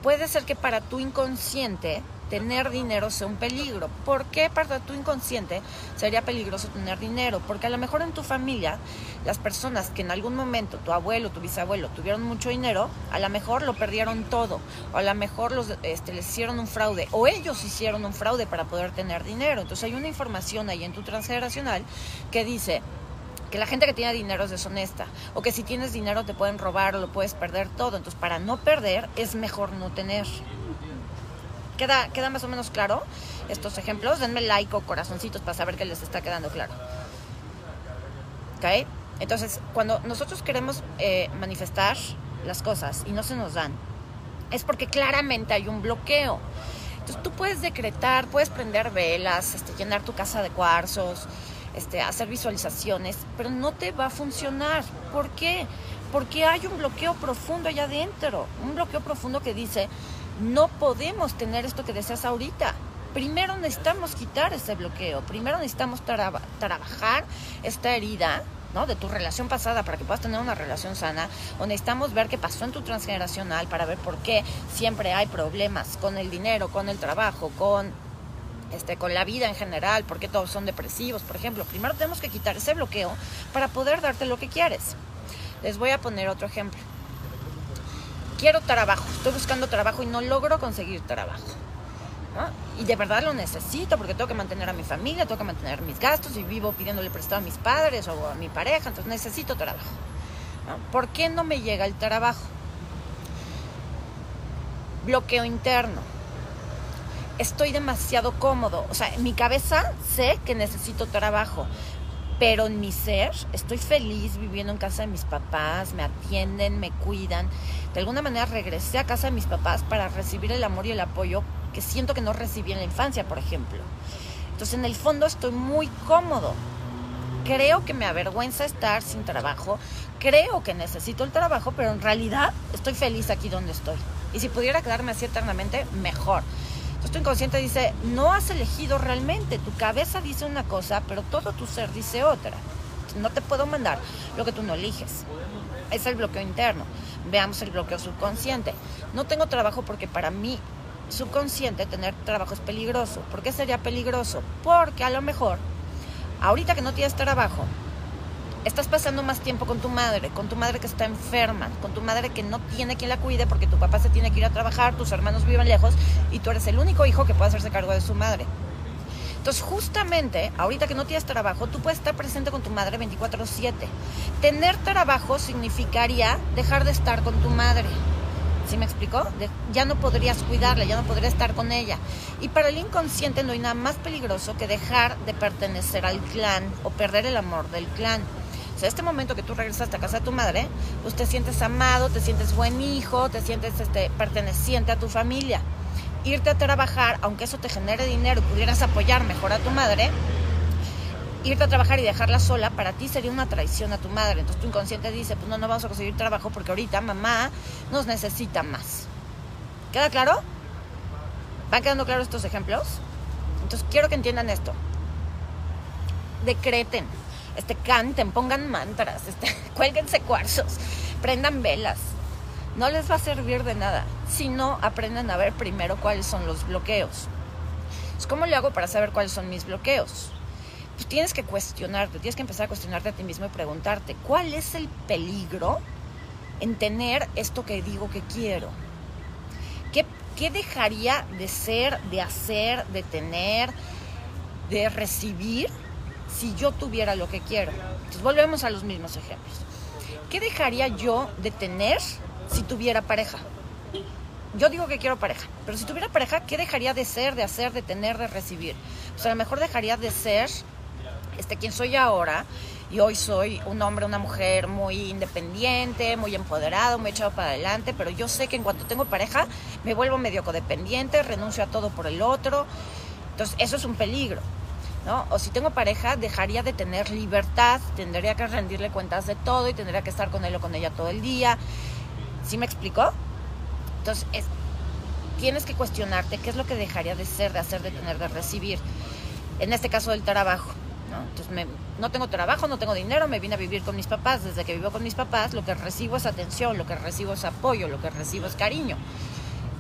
Puede 0.03 0.27
ser 0.27 0.43
que 0.43 0.55
para 0.55 0.81
tu 0.81 0.99
inconsciente 0.99 2.03
tener 2.29 2.69
dinero 2.69 3.09
sea 3.09 3.27
un 3.27 3.35
peligro. 3.35 3.89
¿Por 4.05 4.25
qué 4.25 4.49
para 4.49 4.79
tu 4.79 4.93
inconsciente 4.93 5.61
sería 5.95 6.21
peligroso 6.21 6.67
tener 6.69 6.99
dinero? 6.99 7.41
Porque 7.47 7.67
a 7.67 7.69
lo 7.69 7.77
mejor 7.77 8.01
en 8.01 8.11
tu 8.11 8.23
familia, 8.23 8.77
las 9.25 9.37
personas 9.37 9.89
que 9.89 10.01
en 10.01 10.11
algún 10.11 10.35
momento, 10.35 10.77
tu 10.77 10.91
abuelo, 10.91 11.29
tu 11.31 11.39
bisabuelo, 11.39 11.89
tuvieron 11.89 12.21
mucho 12.23 12.49
dinero, 12.49 12.89
a 13.11 13.19
lo 13.19 13.29
mejor 13.29 13.63
lo 13.63 13.73
perdieron 13.73 14.23
todo, 14.23 14.59
o 14.93 14.97
a 14.97 15.01
lo 15.01 15.15
mejor 15.15 15.51
los, 15.51 15.73
este, 15.83 16.13
les 16.13 16.29
hicieron 16.29 16.59
un 16.59 16.67
fraude, 16.67 17.07
o 17.11 17.27
ellos 17.27 17.63
hicieron 17.63 18.05
un 18.05 18.13
fraude 18.13 18.45
para 18.45 18.65
poder 18.65 18.91
tener 18.91 19.23
dinero. 19.23 19.61
Entonces 19.61 19.85
hay 19.85 19.95
una 19.95 20.07
información 20.07 20.69
ahí 20.69 20.83
en 20.83 20.93
tu 20.93 21.01
transgeneracional 21.01 21.83
que 22.31 22.45
dice, 22.45 22.81
que 23.49 23.57
la 23.57 23.65
gente 23.65 23.85
que 23.85 23.93
tiene 23.93 24.13
dinero 24.13 24.43
es 24.43 24.51
deshonesta 24.51 25.07
o 25.33 25.41
que 25.41 25.51
si 25.51 25.63
tienes 25.63 25.91
dinero 25.91 26.23
te 26.23 26.33
pueden 26.33 26.59
robar 26.59 26.95
o 26.95 26.99
lo 26.99 27.11
puedes 27.11 27.33
perder 27.33 27.67
todo. 27.67 27.97
Entonces, 27.97 28.19
para 28.19 28.39
no 28.39 28.57
perder 28.57 29.09
es 29.15 29.35
mejor 29.35 29.73
no 29.73 29.89
tener. 29.89 30.25
¿Queda, 31.79 32.09
¿Queda 32.09 32.29
más 32.29 32.43
o 32.43 32.49
menos 32.49 32.71
claro 32.71 33.03
estos 33.47 33.77
ejemplos? 33.77 34.19
Denme 34.19 34.41
like 34.41 34.75
o 34.75 34.81
corazoncitos 34.81 35.41
para 35.41 35.53
saber 35.53 35.77
que 35.77 35.85
les 35.85 36.03
está 36.03 36.19
quedando 36.19 36.49
claro. 36.49 36.73
¿Ok? 38.57 38.85
Entonces, 39.21 39.61
cuando 39.73 40.01
nosotros 40.01 40.43
queremos 40.43 40.83
eh, 40.97 41.29
manifestar 41.39 41.95
las 42.45 42.61
cosas 42.63 43.03
y 43.07 43.11
no 43.13 43.23
se 43.23 43.37
nos 43.37 43.53
dan, 43.53 43.71
es 44.51 44.65
porque 44.65 44.87
claramente 44.87 45.53
hay 45.53 45.69
un 45.69 45.81
bloqueo. 45.81 46.39
Entonces, 46.99 47.23
tú 47.23 47.31
puedes 47.31 47.61
decretar, 47.61 48.27
puedes 48.27 48.49
prender 48.49 48.91
velas, 48.91 49.55
este, 49.55 49.73
llenar 49.77 50.01
tu 50.01 50.13
casa 50.13 50.41
de 50.41 50.49
cuarzos, 50.49 51.27
este, 51.75 52.01
hacer 52.01 52.27
visualizaciones, 52.27 53.19
pero 53.37 53.49
no 53.51 53.71
te 53.71 53.93
va 53.93 54.07
a 54.07 54.09
funcionar. 54.09 54.83
¿Por 55.13 55.29
qué? 55.29 55.65
Porque 56.11 56.43
hay 56.43 56.67
un 56.67 56.77
bloqueo 56.77 57.13
profundo 57.13 57.69
allá 57.69 57.85
adentro, 57.85 58.47
un 58.63 58.75
bloqueo 58.75 58.99
profundo 58.99 59.39
que 59.39 59.53
dice, 59.53 59.87
no 60.39 60.67
podemos 60.67 61.33
tener 61.33 61.65
esto 61.65 61.85
que 61.85 61.93
deseas 61.93 62.25
ahorita. 62.25 62.73
Primero 63.13 63.57
necesitamos 63.57 64.15
quitar 64.15 64.53
ese 64.53 64.75
bloqueo, 64.75 65.21
primero 65.21 65.57
necesitamos 65.57 66.01
trabajar 66.01 67.25
esta 67.63 67.95
herida 67.95 68.43
¿no? 68.75 68.85
de 68.85 68.95
tu 68.95 69.07
relación 69.07 69.47
pasada 69.47 69.81
para 69.81 69.97
que 69.97 70.05
puedas 70.05 70.21
tener 70.21 70.39
una 70.39 70.53
relación 70.53 70.95
sana, 70.95 71.27
o 71.59 71.65
necesitamos 71.65 72.13
ver 72.13 72.29
qué 72.29 72.37
pasó 72.37 72.65
en 72.65 72.71
tu 72.71 72.81
transgeneracional 72.81 73.67
para 73.67 73.85
ver 73.85 73.97
por 73.97 74.17
qué 74.17 74.43
siempre 74.71 75.13
hay 75.13 75.25
problemas 75.25 75.97
con 75.97 76.17
el 76.17 76.29
dinero, 76.29 76.69
con 76.69 76.87
el 76.87 76.99
trabajo, 76.99 77.51
con 77.57 77.91
este, 78.71 78.97
con 78.97 79.15
la 79.15 79.25
vida 79.25 79.47
en 79.47 79.55
general, 79.55 80.03
por 80.03 80.19
qué 80.19 80.27
todos 80.27 80.51
son 80.51 80.67
depresivos, 80.67 81.23
por 81.23 81.35
ejemplo. 81.35 81.65
Primero 81.65 81.95
tenemos 81.95 82.19
que 82.19 82.29
quitar 82.29 82.55
ese 82.55 82.75
bloqueo 82.75 83.11
para 83.51 83.67
poder 83.67 84.01
darte 84.01 84.25
lo 84.25 84.37
que 84.37 84.47
quieres. 84.47 84.95
Les 85.63 85.79
voy 85.79 85.89
a 85.89 85.99
poner 85.99 86.29
otro 86.29 86.45
ejemplo 86.45 86.79
quiero 88.39 88.61
trabajo, 88.61 89.03
estoy 89.11 89.33
buscando 89.33 89.67
trabajo 89.67 90.01
y 90.01 90.05
no 90.05 90.21
logro 90.21 90.59
conseguir 90.59 91.01
trabajo. 91.01 91.43
Y 92.79 92.85
de 92.85 92.95
verdad 92.95 93.21
lo 93.21 93.33
necesito 93.33 93.97
porque 93.97 94.13
tengo 94.13 94.27
que 94.27 94.33
mantener 94.33 94.69
a 94.69 94.73
mi 94.73 94.83
familia, 94.83 95.25
tengo 95.25 95.39
que 95.39 95.43
mantener 95.43 95.81
mis 95.81 95.99
gastos 95.99 96.37
y 96.37 96.43
vivo 96.43 96.71
pidiéndole 96.71 97.09
prestado 97.09 97.41
a 97.41 97.43
mis 97.43 97.55
padres 97.55 98.07
o 98.07 98.29
a 98.29 98.35
mi 98.35 98.47
pareja, 98.47 98.89
entonces 98.89 99.07
necesito 99.07 99.55
trabajo. 99.55 99.89
¿Por 100.91 101.09
qué 101.09 101.29
no 101.29 101.43
me 101.43 101.59
llega 101.61 101.85
el 101.85 101.95
trabajo? 101.95 102.43
Bloqueo 105.05 105.43
interno. 105.43 106.01
Estoy 107.39 107.71
demasiado 107.71 108.33
cómodo. 108.33 108.85
O 108.89 108.93
sea, 108.93 109.13
en 109.13 109.23
mi 109.23 109.33
cabeza 109.33 109.93
sé 110.15 110.39
que 110.45 110.55
necesito 110.55 111.07
trabajo, 111.07 111.65
pero 112.37 112.67
en 112.67 112.79
mi 112.79 112.91
ser 112.91 113.31
estoy 113.51 113.77
feliz 113.77 114.37
viviendo 114.37 114.71
en 114.71 114.77
casa 114.77 115.01
de 115.01 115.07
mis 115.07 115.25
papás, 115.25 115.93
me 115.93 116.03
atienden, 116.03 116.79
me 116.79 116.91
cuidan. 116.91 117.49
De 117.93 118.01
alguna 118.01 118.21
manera 118.21 118.45
regresé 118.45 118.99
a 118.99 119.05
casa 119.05 119.27
de 119.27 119.31
mis 119.31 119.45
papás 119.45 119.83
para 119.83 120.09
recibir 120.09 120.51
el 120.51 120.63
amor 120.63 120.85
y 120.85 120.91
el 120.91 120.99
apoyo 120.99 121.43
que 121.73 121.81
siento 121.81 122.13
que 122.13 122.21
no 122.21 122.33
recibí 122.33 122.71
en 122.71 122.77
la 122.77 122.83
infancia, 122.83 123.27
por 123.27 123.39
ejemplo. 123.39 123.79
Entonces 124.51 124.77
en 124.77 124.85
el 124.85 124.95
fondo 124.95 125.25
estoy 125.25 125.51
muy 125.51 125.87
cómodo. 126.07 126.53
Creo 127.45 127.83
que 127.85 127.93
me 127.93 128.05
avergüenza 128.05 128.65
estar 128.65 129.01
sin 129.01 129.23
trabajo, 129.25 129.79
creo 130.19 130.61
que 130.63 130.73
necesito 130.73 131.23
el 131.23 131.31
trabajo, 131.31 131.71
pero 131.75 131.91
en 131.91 132.01
realidad 132.01 132.53
estoy 132.73 132.93
feliz 132.93 133.29
aquí 133.31 133.49
donde 133.49 133.71
estoy. 133.71 133.95
Y 134.33 134.39
si 134.39 134.49
pudiera 134.49 134.81
quedarme 134.81 135.13
así 135.13 135.25
eternamente, 135.25 135.85
mejor. 136.01 136.43
Entonces 136.89 137.11
tu 137.11 137.17
inconsciente 137.17 137.57
dice, 137.57 137.93
no 138.03 138.33
has 138.33 138.49
elegido 138.49 138.97
realmente, 138.97 139.57
tu 139.57 139.73
cabeza 139.77 140.21
dice 140.21 140.45
una 140.45 140.65
cosa, 140.65 141.01
pero 141.07 141.23
todo 141.23 141.53
tu 141.53 141.65
ser 141.65 141.91
dice 141.93 142.23
otra. 142.23 142.51
No 143.15 143.29
te 143.29 143.41
puedo 143.41 143.65
mandar 143.65 143.99
lo 144.37 144.45
que 144.45 144.51
tú 144.51 144.63
no 144.63 144.73
eliges. 144.73 145.25
Es 145.91 146.05
el 146.05 146.15
bloqueo 146.15 146.41
interno. 146.41 146.85
Veamos 147.31 147.61
el 147.61 147.71
bloqueo 147.71 147.99
subconsciente. 147.99 148.73
No 149.13 149.25
tengo 149.25 149.47
trabajo 149.47 149.83
porque 149.83 150.07
para 150.07 150.31
mí 150.31 150.59
subconsciente 151.09 151.85
tener 151.85 152.13
trabajo 152.25 152.53
es 152.53 152.59
peligroso. 152.59 153.21
¿Por 153.31 153.41
qué 153.41 153.51
sería 153.51 153.77
peligroso? 153.79 154.41
Porque 154.63 155.03
a 155.03 155.09
lo 155.09 155.21
mejor, 155.21 155.57
ahorita 156.41 156.75
que 156.75 156.81
no 156.81 156.93
tienes 156.93 157.15
trabajo, 157.15 157.65
estás 158.65 158.87
pasando 158.87 159.23
más 159.23 159.39
tiempo 159.39 159.65
con 159.65 159.79
tu 159.79 159.89
madre, 159.89 160.29
con 160.29 160.49
tu 160.49 160.55
madre 160.55 160.79
que 160.79 160.87
está 160.87 161.05
enferma, 161.05 161.69
con 161.81 161.93
tu 161.93 162.01
madre 162.01 162.29
que 162.29 162.43
no 162.43 162.59
tiene 162.75 162.95
quien 162.95 163.09
la 163.09 163.17
cuide 163.17 163.47
porque 163.47 163.67
tu 163.67 163.77
papá 163.77 163.99
se 163.99 164.09
tiene 164.09 164.31
que 164.31 164.39
ir 164.39 164.45
a 164.45 164.49
trabajar, 164.49 164.95
tus 164.95 165.11
hermanos 165.11 165.45
viven 165.45 165.67
lejos 165.67 165.93
y 166.31 166.39
tú 166.39 166.51
eres 166.51 166.67
el 166.67 166.77
único 166.77 167.05
hijo 167.05 167.25
que 167.25 167.33
puede 167.33 167.49
hacerse 167.49 167.71
cargo 167.71 167.91
de 167.91 168.01
su 168.01 168.13
madre. 168.15 168.45
Entonces, 169.39 169.63
justamente, 169.63 170.51
ahorita 170.57 170.87
que 170.87 170.95
no 170.95 171.05
tienes 171.05 171.25
trabajo, 171.25 171.67
tú 171.67 171.79
puedes 171.79 171.97
estar 171.97 172.15
presente 172.15 172.51
con 172.51 172.61
tu 172.61 172.69
madre 172.69 172.97
24/7. 172.97 173.87
Tener 174.41 174.77
trabajo 174.77 175.39
significaría 175.39 176.37
dejar 176.55 176.85
de 176.85 176.91
estar 176.91 177.23
con 177.23 177.33
tu 177.41 177.49
madre. 177.49 177.87
¿Sí 178.69 178.77
me 178.77 178.85
explicó? 178.85 179.27
ya 179.73 179.85
no 179.85 179.95
podrías 179.95 180.37
cuidarla, 180.43 180.83
ya 180.83 180.95
no 180.95 181.07
podrías 181.07 181.33
estar 181.33 181.55
con 181.55 181.71
ella. 181.71 181.97
Y 182.39 182.49
para 182.49 182.69
el 182.69 182.77
inconsciente 182.77 183.43
no 183.43 183.53
hay 183.53 183.59
nada 183.59 183.73
más 183.73 183.95
peligroso 183.95 184.55
que 184.57 184.67
dejar 184.67 185.17
de 185.25 185.33
pertenecer 185.33 186.05
al 186.05 186.19
clan 186.19 186.71
o 186.83 186.91
perder 186.91 187.25
el 187.25 187.35
amor 187.35 187.67
del 187.71 187.87
clan 187.87 188.21
sea, 188.79 188.89
este 188.89 189.01
momento 189.01 189.35
que 189.35 189.43
tú 189.43 189.53
regresas 189.53 189.93
a 189.93 189.99
casa 189.99 190.19
de 190.19 190.25
tu 190.25 190.31
madre, 190.31 190.67
pues 191.03 191.13
te 191.13 191.25
sientes 191.25 191.61
amado, 191.61 192.09
te 192.09 192.21
sientes 192.21 192.55
buen 192.55 192.81
hijo, 192.81 193.29
te 193.29 193.41
sientes 193.41 193.79
este, 193.79 194.09
perteneciente 194.17 194.91
a 194.91 194.97
tu 194.97 195.09
familia. 195.09 195.61
Irte 196.23 196.49
a 196.49 196.57
trabajar, 196.57 197.17
aunque 197.21 197.45
eso 197.45 197.57
te 197.57 197.69
genere 197.69 198.05
dinero 198.05 198.41
pudieras 198.41 198.81
apoyar 198.81 199.23
mejor 199.23 199.53
a 199.53 199.59
tu 199.59 199.69
madre, 199.69 200.09
irte 201.43 201.63
a 201.63 201.67
trabajar 201.67 201.99
y 201.99 202.03
dejarla 202.03 202.39
sola, 202.39 202.69
para 202.71 202.93
ti 202.93 203.07
sería 203.07 203.31
una 203.31 203.47
traición 203.47 203.93
a 203.93 203.97
tu 203.97 204.09
madre. 204.09 204.41
Entonces 204.41 204.61
tu 204.61 204.67
inconsciente 204.67 205.11
dice, 205.11 205.35
pues 205.35 205.47
no, 205.47 205.57
no 205.57 205.67
vamos 205.67 205.85
a 205.85 205.87
conseguir 205.87 206.17
trabajo 206.17 206.49
porque 206.49 206.71
ahorita 206.71 207.01
mamá 207.01 207.49
nos 207.91 208.05
necesita 208.05 208.63
más. 208.63 209.07
¿Queda 209.93 210.09
claro? 210.09 210.41
¿Van 211.71 211.81
quedando 211.81 212.05
claros 212.05 212.23
estos 212.23 212.43
ejemplos? 212.43 212.99
Entonces 213.63 213.87
quiero 213.89 214.09
que 214.09 214.15
entiendan 214.15 214.49
esto. 214.49 214.73
Decreten 216.45 217.05
este, 217.59 217.75
canten, 217.75 218.31
pongan 218.31 218.69
mantras, 218.69 219.27
este, 219.27 219.53
cuélguense 219.75 220.21
cuarzos, 220.21 220.77
prendan 221.21 221.61
velas. 221.61 221.97
No 222.75 222.89
les 222.89 223.09
va 223.09 223.15
a 223.15 223.19
servir 223.19 223.63
de 223.63 223.75
nada 223.75 224.05
si 224.29 224.47
no 224.49 224.79
aprenden 224.81 225.29
a 225.31 225.37
ver 225.37 225.53
primero 225.53 225.97
cuáles 225.97 226.25
son 226.25 226.45
los 226.45 226.65
bloqueos. 226.67 227.27
¿Cómo 228.27 228.45
le 228.45 228.55
hago 228.55 228.71
para 228.71 228.87
saber 228.87 229.11
cuáles 229.11 229.31
son 229.31 229.49
mis 229.49 229.65
bloqueos? 229.65 230.29
Pues 230.95 231.07
tienes 231.07 231.33
que 231.33 231.43
cuestionarte, 231.43 232.19
tienes 232.19 232.35
que 232.35 232.41
empezar 232.41 232.65
a 232.65 232.67
cuestionarte 232.67 233.09
a 233.09 233.11
ti 233.11 233.23
mismo 233.23 233.45
y 233.45 233.49
preguntarte, 233.49 234.15
¿cuál 234.27 234.53
es 234.53 234.75
el 234.75 234.87
peligro 235.07 235.79
en 236.59 236.75
tener 236.75 237.27
esto 237.35 237.65
que 237.65 237.81
digo 237.81 238.09
que 238.09 238.21
quiero? 238.21 238.69
¿Qué, 239.93 240.05
qué 240.35 240.51
dejaría 240.51 241.25
de 241.37 241.47
ser, 241.47 241.99
de 242.11 242.21
hacer, 242.21 242.85
de 242.87 243.01
tener, 243.01 243.71
de 244.69 244.89
recibir 244.89 245.69
si 246.29 246.55
yo 246.55 246.71
tuviera 246.71 247.15
lo 247.15 247.29
que 247.29 247.41
quiero. 247.41 247.71
Entonces 247.71 248.21
volvemos 248.21 248.63
a 248.63 248.69
los 248.69 248.83
mismos 248.83 249.17
ejemplos. 249.17 249.53
¿Qué 250.29 250.39
dejaría 250.39 250.87
yo 250.87 251.29
de 251.37 251.51
tener 251.51 251.99
si 252.51 252.63
tuviera 252.63 253.01
pareja? 253.01 253.37
Yo 254.57 254.69
digo 254.69 254.87
que 254.87 254.97
quiero 254.97 255.17
pareja, 255.17 255.47
pero 255.65 255.77
si 255.77 255.85
tuviera 255.85 256.09
pareja, 256.09 256.41
¿qué 256.41 256.57
dejaría 256.57 256.93
de 256.93 257.05
ser, 257.05 257.35
de 257.35 257.43
hacer, 257.43 257.71
de 257.71 257.81
tener, 257.81 258.17
de 258.17 258.27
recibir? 258.27 258.75
Pues 259.13 259.25
a 259.25 259.29
lo 259.29 259.35
mejor 259.35 259.59
dejaría 259.59 259.95
de 259.95 260.09
ser 260.09 260.49
este 261.37 261.55
quien 261.55 261.71
soy 261.71 261.95
ahora 261.95 262.45
y 262.91 262.99
hoy 262.99 263.15
soy 263.15 263.61
un 263.67 263.81
hombre, 263.83 264.05
una 264.05 264.17
mujer 264.17 264.67
muy 264.67 265.09
independiente, 265.11 266.17
muy 266.17 266.33
empoderado, 266.33 266.97
muy 266.97 267.11
echado 267.11 267.31
para 267.31 267.49
adelante, 267.49 267.93
pero 267.95 268.09
yo 268.09 268.27
sé 268.27 268.47
que 268.47 268.55
en 268.55 268.63
cuanto 268.63 268.85
tengo 268.85 269.05
pareja 269.05 269.47
me 269.83 269.93
vuelvo 269.93 270.17
medio 270.17 270.43
codependiente, 270.43 271.21
renuncio 271.21 271.63
a 271.63 271.67
todo 271.67 271.89
por 271.89 272.07
el 272.07 272.21
otro. 272.21 272.65
Entonces, 273.31 273.55
eso 273.59 273.75
es 273.75 273.85
un 273.85 273.95
peligro. 273.95 274.41
O 275.29 275.39
si 275.39 275.49
tengo 275.49 275.71
pareja, 275.71 276.17
dejaría 276.17 276.61
de 276.61 276.73
tener 276.73 277.09
libertad, 277.09 277.81
tendría 277.95 278.35
que 278.35 278.45
rendirle 278.45 278.91
cuentas 278.91 279.25
de 279.25 279.35
todo 279.35 279.67
y 279.69 279.73
tendría 279.73 280.03
que 280.03 280.09
estar 280.09 280.29
con 280.29 280.45
él 280.45 280.55
o 280.55 280.59
con 280.59 280.75
ella 280.75 280.91
todo 280.91 281.09
el 281.09 281.21
día. 281.21 281.57
¿Sí 282.49 282.57
me 282.57 282.65
explicó? 282.65 283.11
Entonces, 283.99 284.25
tienes 285.39 285.65
que 285.65 285.75
cuestionarte 285.75 286.39
qué 286.39 286.49
es 286.49 286.55
lo 286.55 286.65
que 286.65 286.73
dejaría 286.73 287.15
de 287.15 287.23
ser, 287.23 287.53
de 287.53 287.59
hacer, 287.59 287.83
de 287.83 287.91
tener, 287.91 288.17
de 288.17 288.27
recibir. 288.27 288.79
En 289.59 289.71
este 289.71 289.87
caso 289.87 290.09
del 290.09 290.23
trabajo. 290.23 290.71
¿no? 291.11 291.21
Entonces 291.21 291.67
no 291.99 292.09
tengo 292.09 292.27
trabajo, 292.27 292.67
no 292.67 292.79
tengo 292.79 292.95
dinero, 292.95 293.27
me 293.27 293.39
vine 293.39 293.53
a 293.53 293.57
vivir 293.57 293.83
con 293.83 293.95
mis 293.95 294.07
papás. 294.07 294.43
Desde 294.43 294.65
que 294.65 294.73
vivo 294.73 294.89
con 294.89 295.03
mis 295.03 295.13
papás, 295.13 295.53
lo 295.53 295.63
que 295.63 295.75
recibo 295.75 296.17
es 296.17 296.25
atención, 296.25 296.75
lo 296.75 296.87
que 296.87 296.95
recibo 296.95 297.33
es 297.33 297.45
apoyo, 297.45 297.87
lo 297.87 298.01
que 298.01 298.09
recibo 298.09 298.47
es 298.47 298.55
cariño. 298.55 298.97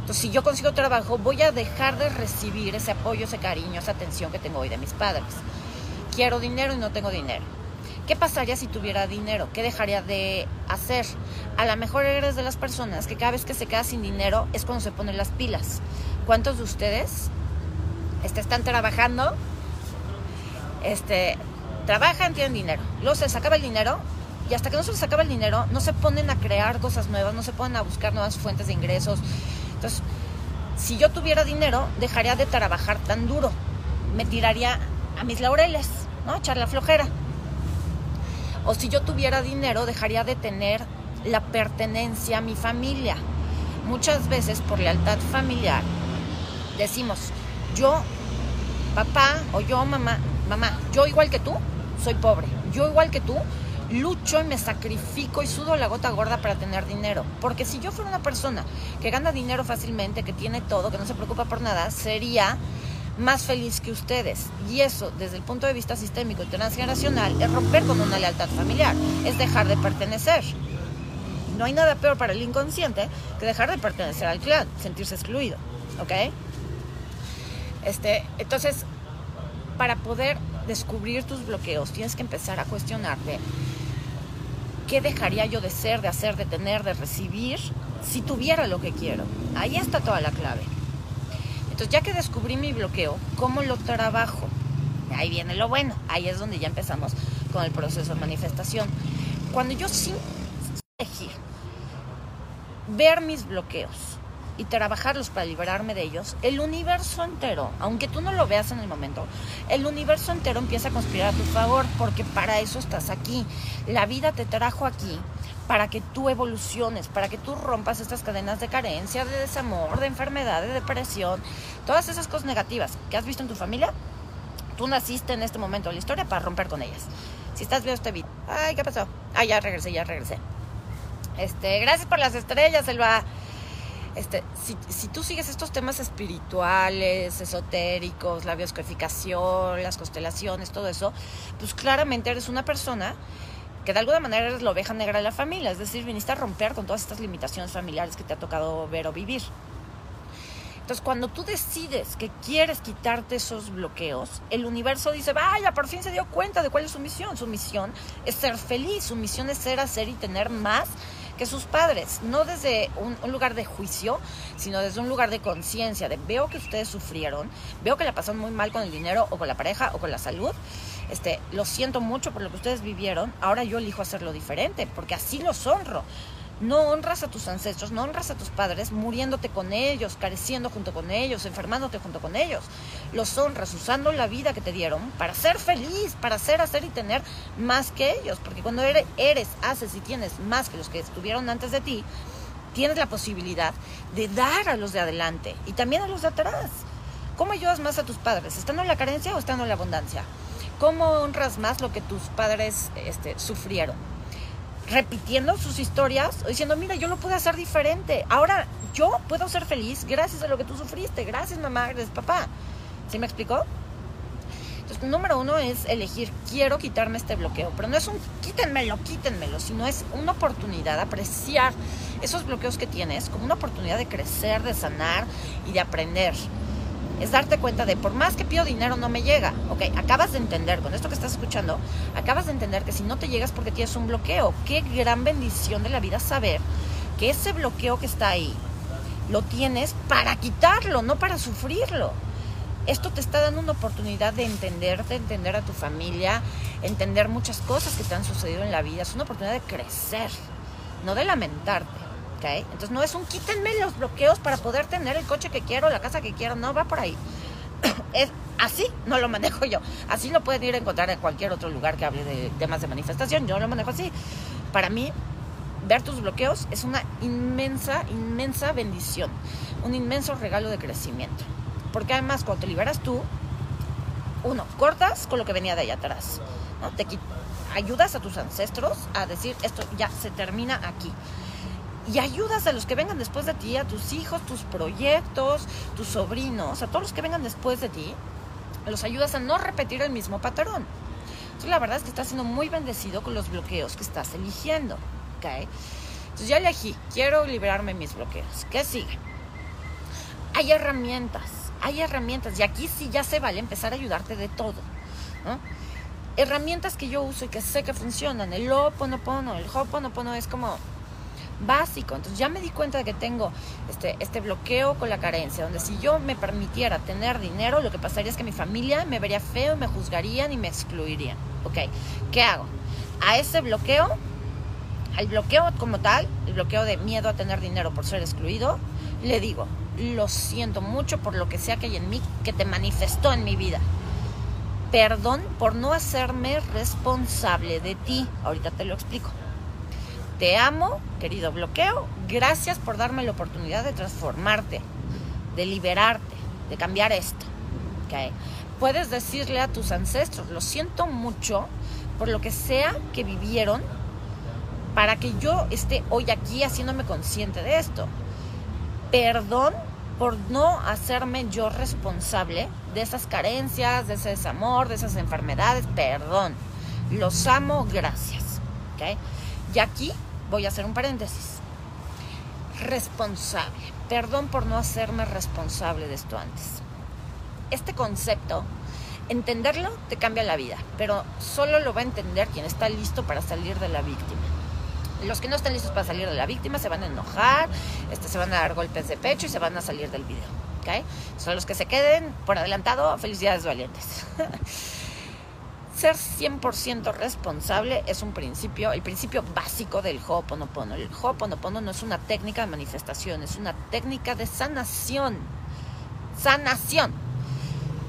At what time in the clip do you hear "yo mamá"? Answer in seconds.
49.61-50.19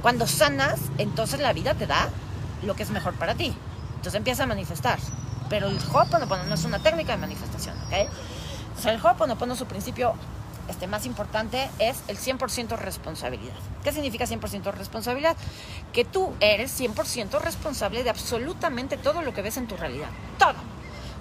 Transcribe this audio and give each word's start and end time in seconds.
Cuando 0.03 0.29
sanas, 0.29 0.79
entonces 0.99 1.41
la 1.41 1.53
vida 1.53 1.75
te 1.75 1.89
da 1.89 2.09
lo 2.63 2.77
que 2.77 2.85
es 2.85 2.91
mejor 2.91 3.15
para 3.15 3.35
ti. 3.35 3.53
Entonces 3.97 4.15
empieza 4.15 4.45
a 4.45 4.47
manifestar. 4.47 5.01
Pero 5.49 5.67
el 5.67 5.79
Ho'oponopono 5.79 6.45
no 6.45 6.55
es 6.55 6.65
una 6.65 6.79
técnica 6.79 7.13
de 7.13 7.19
manifestación, 7.19 7.77
¿ok? 7.89 8.09
El 8.87 9.05
Ho'oponopono, 9.05 9.57
su 9.57 9.67
principio 9.67 10.15
este, 10.71 10.87
más 10.87 11.05
importante 11.05 11.69
es 11.79 11.99
el 12.09 12.17
100% 12.17 12.79
responsabilidad. 12.79 13.55
¿Qué 13.83 13.93
significa 13.93 14.27
100% 14.27 14.73
responsabilidad? 14.73 15.37
Que 15.93 16.05
tú 16.05 16.33
eres 16.41 16.79
100% 16.81 17.41
responsable 17.41 18.03
de 18.05 18.11
absolutamente 18.11 18.97
todo 18.97 19.23
lo 19.23 19.35
que 19.35 19.43
ves 19.43 19.57
en 19.57 19.67
tu 19.67 19.77
realidad. 19.77 20.09
Todo. 20.39 20.55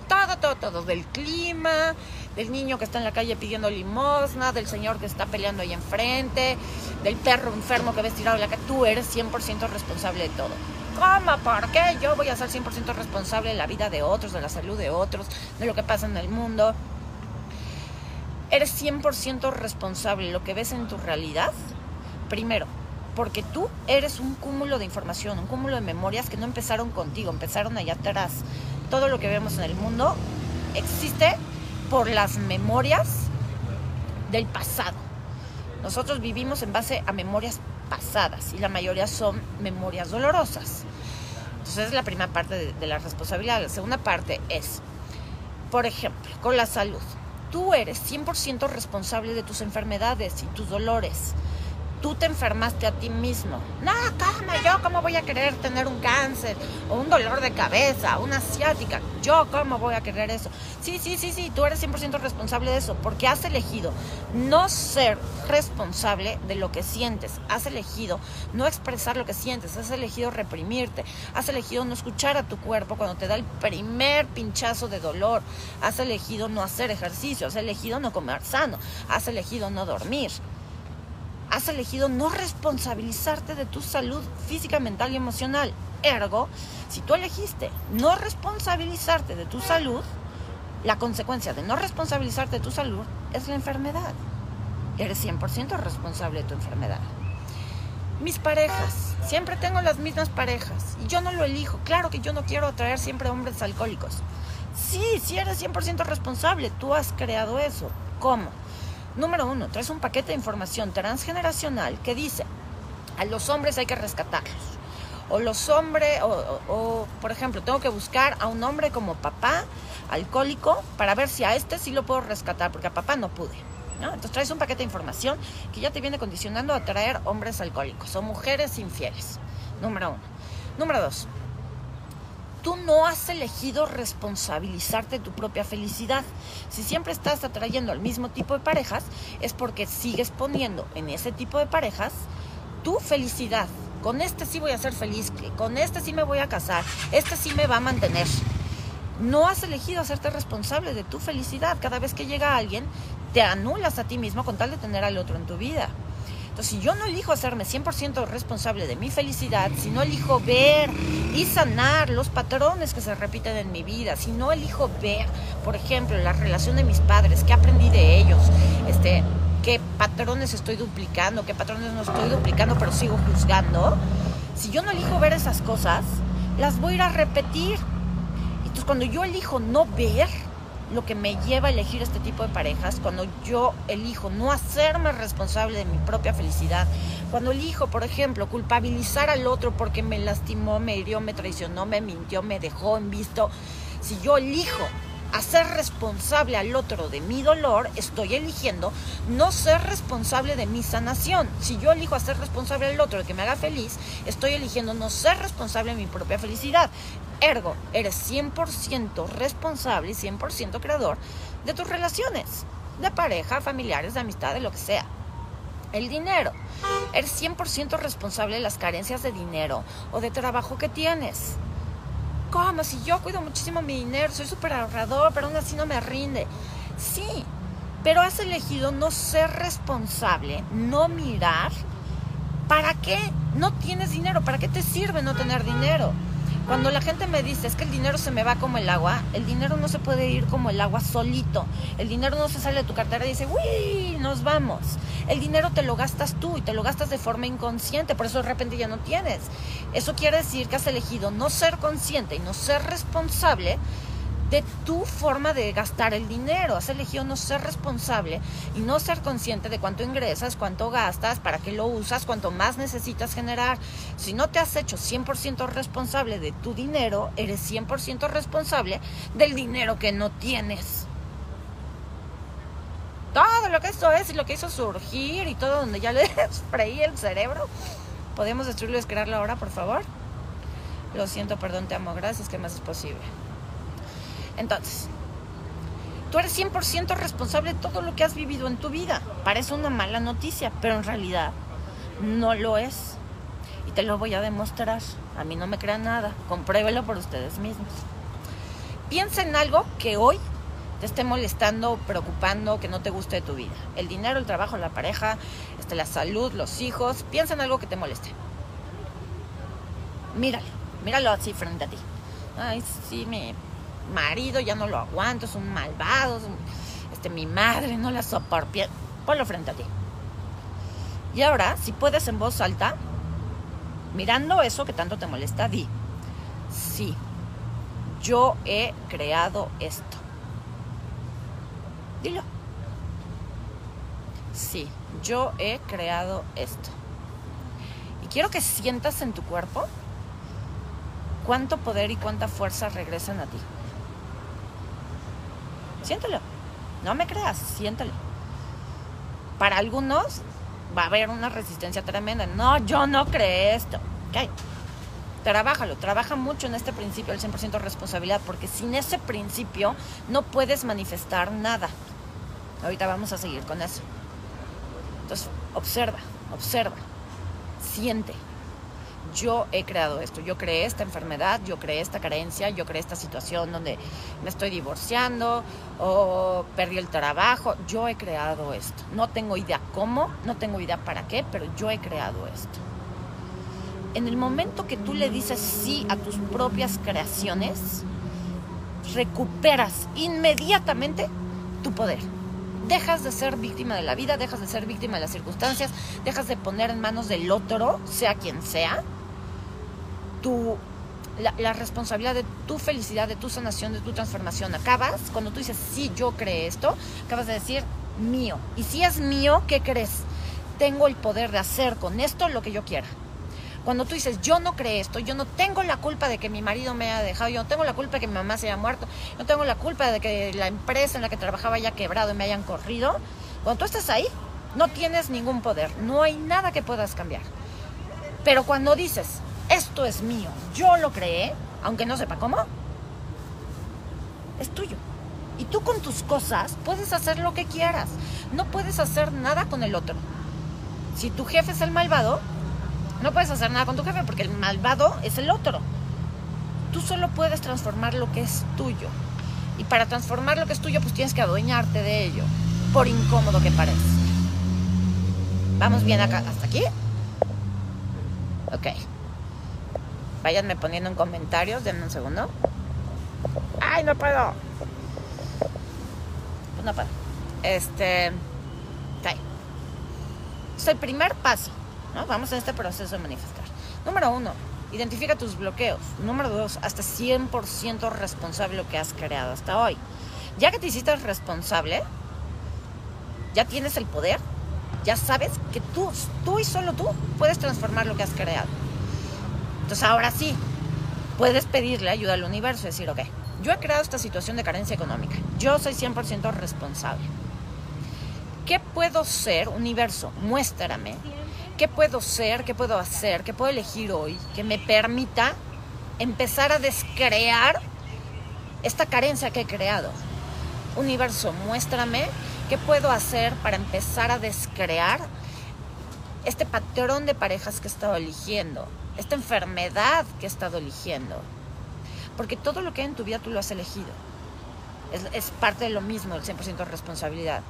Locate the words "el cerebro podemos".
277.01-278.65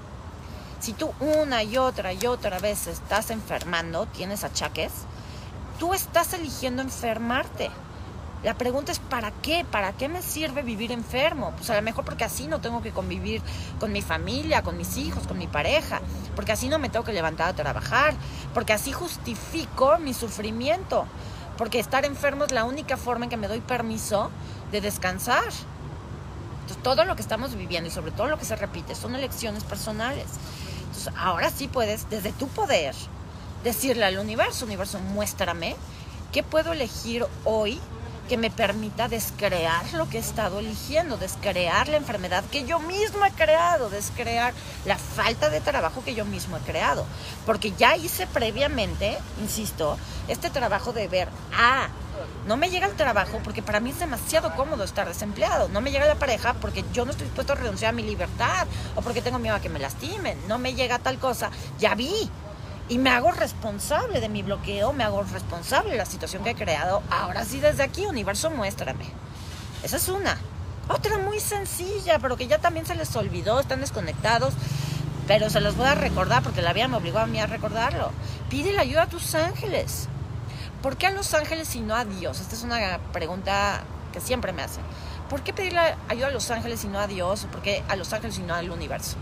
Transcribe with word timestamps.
Si 0.79 0.93
tú 0.93 1.11
una 1.19 1.63
y 1.63 1.77
otra 1.77 2.13
y 2.13 2.25
otra 2.27 2.59
vez 2.59 2.87
estás 2.87 3.31
enfermando, 3.31 4.05
tienes 4.05 4.43
achaques, 4.43 4.91
tú 5.79 5.93
estás 5.93 6.33
eligiendo 6.33 6.81
enfermarte. 6.81 7.71
La 8.43 8.53
pregunta 8.53 8.91
es 8.91 8.99
¿para 8.99 9.31
qué? 9.31 9.65
¿Para 9.69 9.93
qué 9.93 10.07
me 10.07 10.21
sirve 10.21 10.61
vivir 10.61 10.91
enfermo? 10.91 11.51
Pues 11.57 11.69
a 11.71 11.75
lo 11.75 11.81
mejor 11.81 12.05
porque 12.05 12.23
así 12.23 12.47
no 12.47 12.61
tengo 12.61 12.81
que 12.81 12.91
convivir 12.91 13.41
con 13.79 13.91
mi 13.91 14.01
familia, 14.01 14.61
con 14.61 14.77
mis 14.77 14.97
hijos, 14.97 15.27
con 15.27 15.37
mi 15.37 15.47
pareja, 15.47 15.99
porque 16.35 16.51
así 16.51 16.69
no 16.69 16.79
me 16.79 16.89
tengo 16.89 17.03
que 17.03 17.11
levantar 17.11 17.49
a 17.49 17.53
trabajar, 17.53 18.13
porque 18.53 18.71
así 18.71 18.93
justifico 18.93 19.97
mi 19.97 20.13
sufrimiento, 20.13 21.05
porque 21.59 21.77
estar 21.77 22.05
enfermo 22.05 22.45
es 22.45 22.51
la 22.53 22.63
única 22.63 22.95
forma 22.95 23.25
en 23.25 23.29
que 23.29 23.35
me 23.35 23.49
doy 23.49 23.59
permiso 23.59 24.31
de 24.71 24.79
descansar. 24.79 25.43
Entonces, 26.61 26.81
todo 26.81 27.03
lo 27.03 27.17
que 27.17 27.21
estamos 27.21 27.53
viviendo 27.53 27.89
y 27.89 27.91
sobre 27.91 28.11
todo 28.11 28.27
lo 28.27 28.39
que 28.39 28.45
se 28.45 28.55
repite 28.55 28.95
son 28.95 29.13
elecciones 29.13 29.65
personales. 29.65 30.27
Entonces, 30.77 31.13
ahora 31.17 31.49
sí 31.49 31.67
puedes, 31.67 32.09
desde 32.09 32.31
tu 32.31 32.47
poder, 32.47 32.95
decirle 33.65 34.05
al 34.05 34.19
universo, 34.19 34.63
universo, 34.63 34.99
muéstrame 34.99 35.75
qué 36.31 36.43
puedo 36.43 36.71
elegir 36.71 37.25
hoy 37.43 37.81
que 38.29 38.37
me 38.37 38.51
permita 38.51 39.07
descrear 39.07 39.91
lo 39.93 40.07
que 40.07 40.17
he 40.17 40.21
estado 40.21 40.59
eligiendo, 40.59 41.17
descrear 41.17 41.87
la 41.89 41.97
enfermedad 41.97 42.43
que 42.45 42.63
yo 42.63 42.79
mismo 42.79 43.25
he 43.25 43.31
creado, 43.31 43.89
descrear 43.89 44.53
la 44.85 44.97
falta 44.97 45.49
de 45.49 45.59
trabajo 45.59 46.03
que 46.05 46.13
yo 46.13 46.25
mismo 46.25 46.55
he 46.55 46.59
creado. 46.61 47.05
Porque 47.47 47.71
ya 47.71 47.97
hice 47.97 48.27
previamente, 48.27 49.17
insisto, 49.41 49.97
este 50.27 50.51
trabajo 50.51 50.93
de 50.93 51.07
ver, 51.07 51.27
ah, 51.57 51.89
no 52.45 52.55
me 52.55 52.69
llega 52.69 52.85
el 52.85 52.95
trabajo 52.95 53.39
porque 53.43 53.63
para 53.63 53.79
mí 53.79 53.89
es 53.89 53.99
demasiado 53.99 54.55
cómodo 54.55 54.83
estar 54.83 55.07
desempleado. 55.07 55.67
No 55.69 55.81
me 55.81 55.91
llega 55.91 56.05
la 56.05 56.15
pareja 56.15 56.53
porque 56.53 56.85
yo 56.93 57.05
no 57.05 57.11
estoy 57.11 57.25
dispuesto 57.25 57.53
a 57.53 57.55
renunciar 57.55 57.89
a 57.89 57.95
mi 57.95 58.03
libertad 58.03 58.67
o 58.95 59.01
porque 59.01 59.23
tengo 59.23 59.39
miedo 59.39 59.55
a 59.55 59.59
que 59.59 59.69
me 59.69 59.79
lastimen. 59.79 60.37
No 60.47 60.59
me 60.59 60.75
llega 60.75 60.99
tal 60.99 61.17
cosa. 61.17 61.49
Ya 61.79 61.95
vi, 61.95 62.29
y 62.89 62.97
me 62.97 63.11
hago 63.11 63.31
responsable 63.31 64.19
de 64.19 64.29
mi 64.29 64.41
bloqueo, 64.41 64.91
me 64.93 65.03
hago 65.03 65.23
responsable 65.23 65.91
de 65.91 65.97
la 65.97 66.05
situación 66.05 66.43
que 66.43 66.51
he 66.51 66.55
creado. 66.55 67.03
Ahora 67.11 67.45
sí, 67.45 67.59
desde 67.59 67.83
aquí, 67.83 68.07
universo, 68.07 68.49
muéstrame. 68.49 69.05
Esa 69.83 69.97
es 69.97 70.09
una. 70.09 70.37
Otra 70.89 71.19
muy 71.19 71.39
sencilla, 71.39 72.17
pero 72.17 72.35
que 72.35 72.47
ya 72.47 72.57
también 72.57 72.87
se 72.87 72.95
les 72.95 73.15
olvidó, 73.15 73.59
están 73.59 73.81
desconectados. 73.81 74.55
Pero 75.27 75.51
se 75.51 75.61
los 75.61 75.77
voy 75.77 75.85
a 75.85 75.93
recordar 75.93 76.41
porque 76.41 76.63
la 76.63 76.73
vida 76.73 76.87
me 76.87 76.97
obligó 76.97 77.19
a 77.19 77.27
mí 77.27 77.39
a 77.39 77.45
recordarlo. 77.45 78.11
Pide 78.49 78.73
la 78.73 78.81
ayuda 78.81 79.03
a 79.03 79.07
tus 79.07 79.35
ángeles. 79.35 80.07
¿Por 80.81 80.97
qué 80.97 81.05
a 81.05 81.11
los 81.11 81.35
ángeles 81.35 81.75
y 81.75 81.81
no 81.81 81.95
a 81.95 82.05
Dios? 82.05 82.41
Esta 82.41 82.55
es 82.55 82.63
una 82.63 82.97
pregunta 83.13 83.83
que 84.11 84.19
siempre 84.19 84.51
me 84.51 84.63
hacen. 84.63 84.83
¿Por 85.29 85.43
qué 85.43 85.53
pedir 85.53 85.73
la 85.73 85.95
ayuda 86.07 86.27
a 86.27 86.31
los 86.31 86.49
ángeles 86.49 86.83
y 86.83 86.87
no 86.87 86.97
a 86.97 87.05
Dios? 87.05 87.45
¿Por 87.51 87.61
qué 87.61 87.83
a 87.87 87.95
los 87.95 88.11
ángeles 88.13 88.39
y 88.39 88.41
no 88.41 88.55
al 88.55 88.71
universo? 88.71 89.17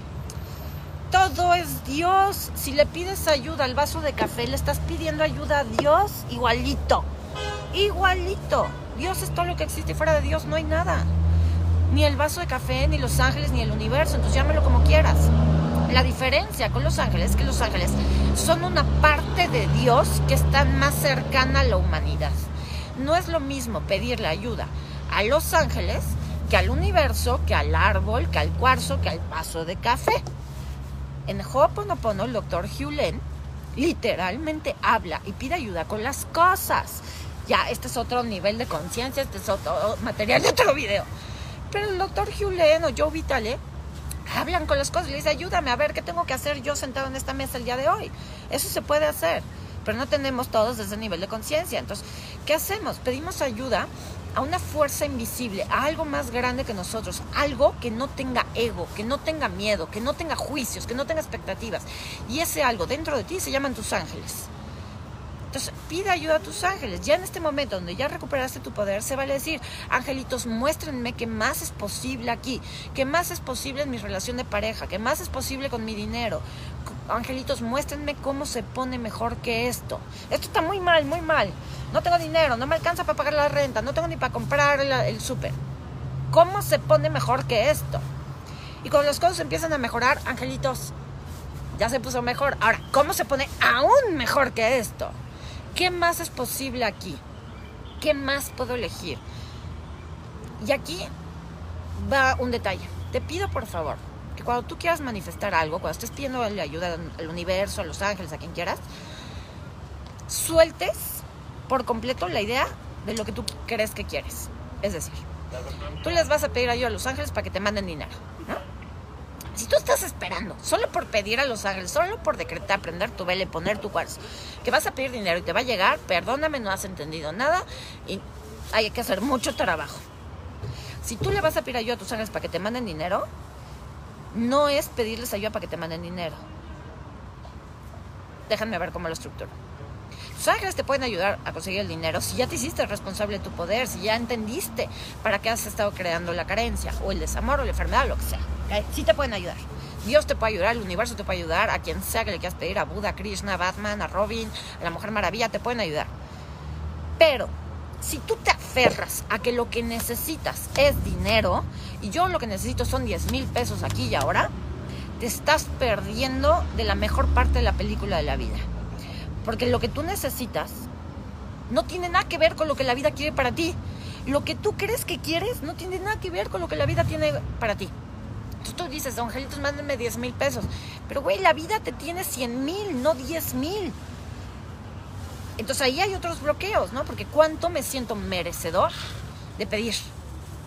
Todo 1.11 1.53
es 1.53 1.85
Dios. 1.85 2.51
Si 2.55 2.73
le 2.73 2.85
pides 2.85 3.27
ayuda 3.27 3.63
al 3.63 3.75
vaso 3.75 4.01
de 4.01 4.11
café, 4.11 4.45
le 4.45 4.55
estás 4.55 4.79
pidiendo 4.79 5.23
ayuda 5.23 5.59
a 5.59 5.63
Dios 5.63 6.11
igualito. 6.29 7.03
Igualito. 7.73 8.67
Dios 8.97 9.21
es 9.21 9.29
todo 9.33 9.45
lo 9.45 9.55
que 9.55 9.63
existe. 9.63 9.95
Fuera 9.95 10.13
de 10.13 10.21
Dios 10.21 10.45
no 10.45 10.57
hay 10.57 10.65
nada. 10.65 11.05
Ni 11.93 12.03
el 12.03 12.17
vaso 12.17 12.41
de 12.41 12.47
café, 12.47 12.87
ni 12.89 12.97
los 12.97 13.21
ángeles, 13.21 13.51
ni 13.51 13.61
el 13.61 13.71
universo. 13.71 14.15
Entonces 14.15 14.35
llámelo 14.35 14.63
como 14.63 14.83
quieras. 14.83 15.17
La 15.93 16.03
diferencia 16.03 16.71
con 16.71 16.83
los 16.83 16.99
ángeles 16.99 17.31
es 17.31 17.35
que 17.37 17.45
los 17.45 17.61
ángeles 17.61 17.91
son 18.35 18.65
una 18.65 18.83
parte 19.01 19.47
de 19.47 19.67
Dios 19.79 20.21
que 20.27 20.33
está 20.33 20.65
más 20.65 20.93
cercana 20.93 21.61
a 21.61 21.63
la 21.63 21.77
humanidad. 21.77 22.31
No 22.97 23.15
es 23.15 23.29
lo 23.29 23.39
mismo 23.39 23.79
pedirle 23.81 24.27
ayuda 24.27 24.67
a 25.09 25.23
los 25.23 25.53
ángeles 25.53 26.03
que 26.49 26.57
al 26.57 26.69
universo, 26.69 27.39
que 27.47 27.55
al 27.55 27.73
árbol, 27.75 28.29
que 28.29 28.39
al 28.39 28.49
cuarzo, 28.49 28.99
que 28.99 29.09
al 29.09 29.19
vaso 29.29 29.63
de 29.63 29.77
café. 29.77 30.23
En 31.27 31.41
Ho'oponopono, 31.41 32.23
el 32.23 32.33
doctor 32.33 32.67
Len 32.91 33.19
literalmente 33.75 34.75
habla 34.81 35.21
y 35.25 35.33
pide 35.33 35.55
ayuda 35.55 35.85
con 35.85 36.03
las 36.03 36.25
cosas. 36.25 37.01
Ya, 37.47 37.69
este 37.69 37.87
es 37.87 37.97
otro 37.97 38.23
nivel 38.23 38.57
de 38.57 38.65
conciencia, 38.65 39.23
este 39.23 39.37
es 39.37 39.49
otro 39.49 39.97
material 40.03 40.41
de 40.41 40.49
otro 40.49 40.73
video. 40.73 41.03
Pero 41.71 41.89
el 41.89 41.97
doctor 41.97 42.29
Len 42.29 42.83
o 42.85 42.89
Joe 42.97 43.11
Vitale 43.11 43.57
hablan 44.35 44.65
con 44.65 44.77
las 44.77 44.89
cosas 44.89 45.07
y 45.07 45.11
le 45.11 45.17
dice, 45.17 45.29
ayúdame 45.29 45.69
a 45.71 45.75
ver 45.75 45.93
qué 45.93 46.01
tengo 46.01 46.25
que 46.25 46.33
hacer 46.33 46.61
yo 46.61 46.75
sentado 46.75 47.07
en 47.07 47.15
esta 47.15 47.33
mesa 47.33 47.57
el 47.57 47.65
día 47.65 47.77
de 47.77 47.89
hoy. 47.89 48.11
Eso 48.49 48.69
se 48.69 48.81
puede 48.81 49.05
hacer, 49.05 49.43
pero 49.85 49.97
no 49.97 50.07
tenemos 50.07 50.49
todos 50.49 50.79
ese 50.79 50.97
nivel 50.97 51.21
de 51.21 51.27
conciencia. 51.27 51.79
Entonces, 51.79 52.05
¿qué 52.45 52.53
hacemos? 52.53 52.97
Pedimos 52.97 53.41
ayuda 53.41 53.87
a 54.35 54.41
una 54.41 54.59
fuerza 54.59 55.05
invisible, 55.05 55.63
a 55.69 55.83
algo 55.83 56.05
más 56.05 56.31
grande 56.31 56.63
que 56.63 56.73
nosotros, 56.73 57.21
algo 57.35 57.75
que 57.81 57.91
no 57.91 58.07
tenga 58.07 58.45
ego, 58.55 58.87
que 58.95 59.03
no 59.03 59.17
tenga 59.17 59.47
miedo, 59.49 59.89
que 59.89 60.01
no 60.01 60.13
tenga 60.13 60.35
juicios, 60.35 60.87
que 60.87 60.95
no 60.95 61.05
tenga 61.05 61.21
expectativas. 61.21 61.83
Y 62.29 62.39
ese 62.39 62.63
algo 62.63 62.85
dentro 62.85 63.17
de 63.17 63.23
ti 63.23 63.39
se 63.39 63.51
llaman 63.51 63.73
tus 63.73 63.93
ángeles. 63.93 64.47
Entonces, 65.47 65.73
pide 65.87 66.09
ayuda 66.09 66.35
a 66.35 66.39
tus 66.39 66.63
ángeles. 66.63 67.01
Ya 67.01 67.15
en 67.15 67.23
este 67.23 67.39
momento 67.39 67.77
donde 67.77 67.95
ya 67.95 68.09
recuperaste 68.09 68.59
tu 68.59 68.71
poder, 68.71 69.01
se 69.01 69.15
vale 69.15 69.33
decir, 69.33 69.61
angelitos, 69.89 70.45
muéstrenme 70.45 71.13
qué 71.13 71.25
más 71.25 71.61
es 71.61 71.71
posible 71.71 72.31
aquí, 72.31 72.61
qué 72.93 73.05
más 73.05 73.31
es 73.31 73.39
posible 73.39 73.83
en 73.83 73.89
mi 73.89 73.97
relación 73.97 74.35
de 74.37 74.43
pareja, 74.43 74.87
qué 74.87 74.99
más 74.99 75.21
es 75.21 75.29
posible 75.29 75.69
con 75.69 75.85
mi 75.85 75.95
dinero. 75.95 76.41
Angelitos, 77.09 77.61
muéstrenme 77.61 78.15
cómo 78.15 78.45
se 78.45 78.63
pone 78.63 78.99
mejor 78.99 79.37
que 79.37 79.69
esto. 79.69 79.99
Esto 80.29 80.47
está 80.47 80.61
muy 80.61 80.79
mal, 80.79 81.05
muy 81.05 81.21
mal. 81.21 81.51
No 81.93 82.01
tengo 82.01 82.17
dinero, 82.17 82.57
no 82.57 82.67
me 82.67 82.75
alcanza 82.75 83.05
para 83.05 83.15
pagar 83.15 83.33
la 83.33 83.47
renta, 83.47 83.81
no 83.81 83.93
tengo 83.93 84.09
ni 84.09 84.17
para 84.17 84.33
comprar 84.33 84.81
el, 84.81 84.91
el 84.91 85.21
súper. 85.21 85.53
¿Cómo 86.31 86.61
se 86.61 86.79
pone 86.79 87.09
mejor 87.09 87.45
que 87.45 87.69
esto? 87.69 88.01
Y 88.83 88.89
cuando 88.89 89.07
las 89.07 89.19
cosas 89.19 89.39
empiezan 89.39 89.71
a 89.71 89.77
mejorar, 89.77 90.19
angelitos, 90.25 90.91
ya 91.79 91.89
se 91.89 92.01
puso 92.01 92.21
mejor. 92.21 92.57
Ahora, 92.59 92.81
¿cómo 92.91 93.13
se 93.13 93.23
pone 93.23 93.47
aún 93.61 94.17
mejor 94.17 94.51
que 94.51 94.77
esto? 94.79 95.09
¿Qué 95.75 95.91
más 95.91 96.19
es 96.19 96.29
posible 96.29 96.83
aquí? 96.83 97.17
¿Qué 98.01 98.13
más 98.13 98.51
puedo 98.57 98.75
elegir? 98.75 99.17
Y 100.65 100.71
aquí 100.73 100.99
va 102.11 102.35
un 102.39 102.51
detalle. 102.51 102.87
Te 103.13 103.21
pido 103.21 103.49
por 103.49 103.65
favor 103.65 103.95
cuando 104.47 104.65
tú 104.65 104.77
quieras 104.77 105.01
manifestar 105.01 105.53
algo, 105.53 105.79
cuando 105.79 105.91
estés 105.91 106.09
pidiendo 106.09 106.41
ayuda 106.41 106.97
al 107.19 107.27
universo, 107.27 107.81
a 107.81 107.83
los 107.83 108.01
ángeles, 108.01 108.31
a 108.31 108.37
quien 108.37 108.53
quieras, 108.53 108.79
sueltes 110.29 110.95
por 111.67 111.83
completo 111.83 112.29
la 112.29 112.39
idea 112.39 112.65
de 113.05 113.13
lo 113.13 113.25
que 113.25 113.33
tú 113.33 113.43
crees 113.65 113.91
que 113.91 114.05
quieres. 114.05 114.47
Es 114.81 114.93
decir, 114.93 115.11
tú 116.01 116.11
les 116.11 116.29
vas 116.29 116.45
a 116.45 116.47
pedir 116.47 116.69
ayuda 116.69 116.87
a 116.87 116.91
los 116.91 117.05
ángeles 117.07 117.31
para 117.31 117.43
que 117.43 117.49
te 117.49 117.59
manden 117.59 117.87
dinero. 117.87 118.11
Si 119.53 119.65
tú 119.65 119.75
estás 119.75 120.01
esperando, 120.03 120.55
solo 120.63 120.87
por 120.93 121.07
pedir 121.07 121.41
a 121.41 121.45
los 121.45 121.65
ángeles, 121.65 121.91
solo 121.91 122.23
por 122.23 122.37
decretar, 122.37 122.79
prender 122.79 123.11
tu 123.11 123.25
vela 123.25 123.43
y 123.43 123.47
poner 123.47 123.79
tu 123.79 123.91
cuarzo, 123.91 124.21
que 124.63 124.71
vas 124.71 124.87
a 124.87 124.91
pedir 124.91 125.11
dinero 125.11 125.39
y 125.39 125.41
te 125.41 125.51
va 125.51 125.59
a 125.59 125.63
llegar, 125.63 125.99
perdóname, 125.99 126.61
no 126.61 126.71
has 126.71 126.85
entendido 126.85 127.33
nada 127.33 127.65
y 128.07 128.21
hay 128.71 128.91
que 128.91 129.01
hacer 129.01 129.19
mucho 129.19 129.57
trabajo. 129.57 129.99
Si 131.03 131.17
tú 131.17 131.31
le 131.31 131.41
vas 131.41 131.57
a 131.57 131.63
pedir 131.63 131.75
ayuda 131.75 131.95
a 131.95 131.97
tus 131.97 132.13
ángeles 132.13 132.29
para 132.29 132.43
que 132.43 132.49
te 132.49 132.59
manden 132.59 132.85
dinero, 132.85 133.27
no 134.35 134.69
es 134.69 134.87
pedirles 134.89 135.33
ayuda 135.33 135.51
para 135.51 135.61
que 135.61 135.67
te 135.67 135.77
manden 135.77 136.01
dinero. 136.01 136.35
déjenme 138.49 138.77
ver 138.77 138.91
cómo 138.91 139.07
lo 139.07 139.13
estructuro. 139.13 139.49
Tus 140.37 140.47
ángeles 140.47 140.75
te 140.75 140.83
pueden 140.83 141.03
ayudar 141.03 141.39
a 141.43 141.51
conseguir 141.51 141.81
el 141.81 141.87
dinero 141.87 142.21
si 142.21 142.37
ya 142.37 142.47
te 142.47 142.55
hiciste 142.55 142.85
responsable 142.85 143.39
de 143.39 143.43
tu 143.43 143.49
poder, 143.51 143.87
si 143.87 144.01
ya 144.01 144.15
entendiste 144.15 144.87
para 145.23 145.39
qué 145.39 145.49
has 145.49 145.65
estado 145.65 145.91
creando 145.91 146.31
la 146.33 146.45
carencia, 146.45 146.93
o 147.03 147.11
el 147.11 147.19
desamor, 147.19 147.59
o 147.59 147.63
la 147.63 147.71
enfermedad, 147.71 148.07
lo 148.07 148.15
que 148.15 148.23
sea. 148.23 148.39
¿okay? 148.65 148.85
Sí 148.93 149.03
te 149.03 149.13
pueden 149.13 149.33
ayudar. 149.33 149.57
Dios 150.05 150.25
te 150.25 150.35
puede 150.35 150.53
ayudar, 150.53 150.75
el 150.75 150.81
universo 150.81 151.15
te 151.15 151.23
puede 151.23 151.39
ayudar, 151.39 151.69
a 151.69 151.79
quien 151.79 152.01
sea 152.01 152.23
que 152.23 152.31
le 152.31 152.39
quieras 152.39 152.57
pedir, 152.57 152.79
a 152.79 152.85
Buda, 152.85 153.09
a 153.09 153.15
Krishna, 153.15 153.55
a 153.55 153.57
Batman, 153.57 154.01
a 154.01 154.07
Robin, 154.07 154.49
a 154.79 154.83
la 154.83 154.89
Mujer 154.89 155.11
Maravilla, 155.11 155.49
te 155.49 155.59
pueden 155.59 155.81
ayudar. 155.81 156.07
Pero 157.19 157.49
si 157.99 158.19
tú 158.19 158.37
te 158.37 158.51
a 159.29 159.39
que 159.39 159.51
lo 159.51 159.69
que 159.69 159.81
necesitas 159.81 160.69
es 160.77 161.03
dinero, 161.03 161.63
y 162.01 162.09
yo 162.11 162.27
lo 162.27 162.37
que 162.37 162.47
necesito 162.47 162.85
son 162.85 163.05
10 163.05 163.31
mil 163.31 163.45
pesos 163.45 163.83
aquí 163.83 164.03
y 164.05 164.15
ahora, 164.15 164.49
te 165.19 165.25
estás 165.25 165.65
perdiendo 165.79 166.63
de 166.75 166.83
la 166.83 166.93
mejor 166.93 167.27
parte 167.27 167.53
de 167.53 167.63
la 167.63 167.73
película 167.73 168.17
de 168.17 168.23
la 168.23 168.35
vida. 168.35 168.57
Porque 169.45 169.65
lo 169.65 169.79
que 169.79 169.87
tú 169.87 170.03
necesitas 170.03 170.71
no 171.71 171.85
tiene 171.85 172.09
nada 172.09 172.27
que 172.27 172.37
ver 172.37 172.55
con 172.55 172.67
lo 172.67 172.75
que 172.75 172.83
la 172.83 172.93
vida 172.93 173.11
quiere 173.11 173.31
para 173.31 173.51
ti. 173.51 173.73
Lo 174.27 174.43
que 174.43 174.55
tú 174.55 174.73
crees 174.73 175.05
que 175.05 175.19
quieres 175.19 175.63
no 175.63 175.73
tiene 175.73 175.99
nada 175.99 176.19
que 176.19 176.29
ver 176.29 176.49
con 176.49 176.61
lo 176.61 176.67
que 176.67 176.75
la 176.75 176.85
vida 176.85 177.03
tiene 177.03 177.33
para 177.59 177.75
ti. 177.75 177.89
Entonces 178.51 178.75
tú 178.75 178.87
dices, 178.89 179.17
angelitos, 179.17 179.59
mándenme 179.59 179.97
10 179.97 180.17
mil 180.17 180.33
pesos. 180.33 180.65
Pero, 181.07 181.21
güey, 181.21 181.39
la 181.39 181.53
vida 181.53 181.79
te 181.79 181.93
tiene 181.93 182.23
100 182.23 182.65
mil, 182.65 183.01
no 183.01 183.15
10 183.15 183.53
mil. 183.55 183.93
Entonces 185.57 185.81
ahí 185.81 185.99
hay 185.99 186.13
otros 186.13 186.41
bloqueos, 186.41 186.93
¿no? 186.93 187.03
Porque 187.03 187.25
¿cuánto 187.25 187.69
me 187.69 187.83
siento 187.83 188.15
merecedor 188.15 188.91
de 189.57 189.65
pedir? 189.65 189.95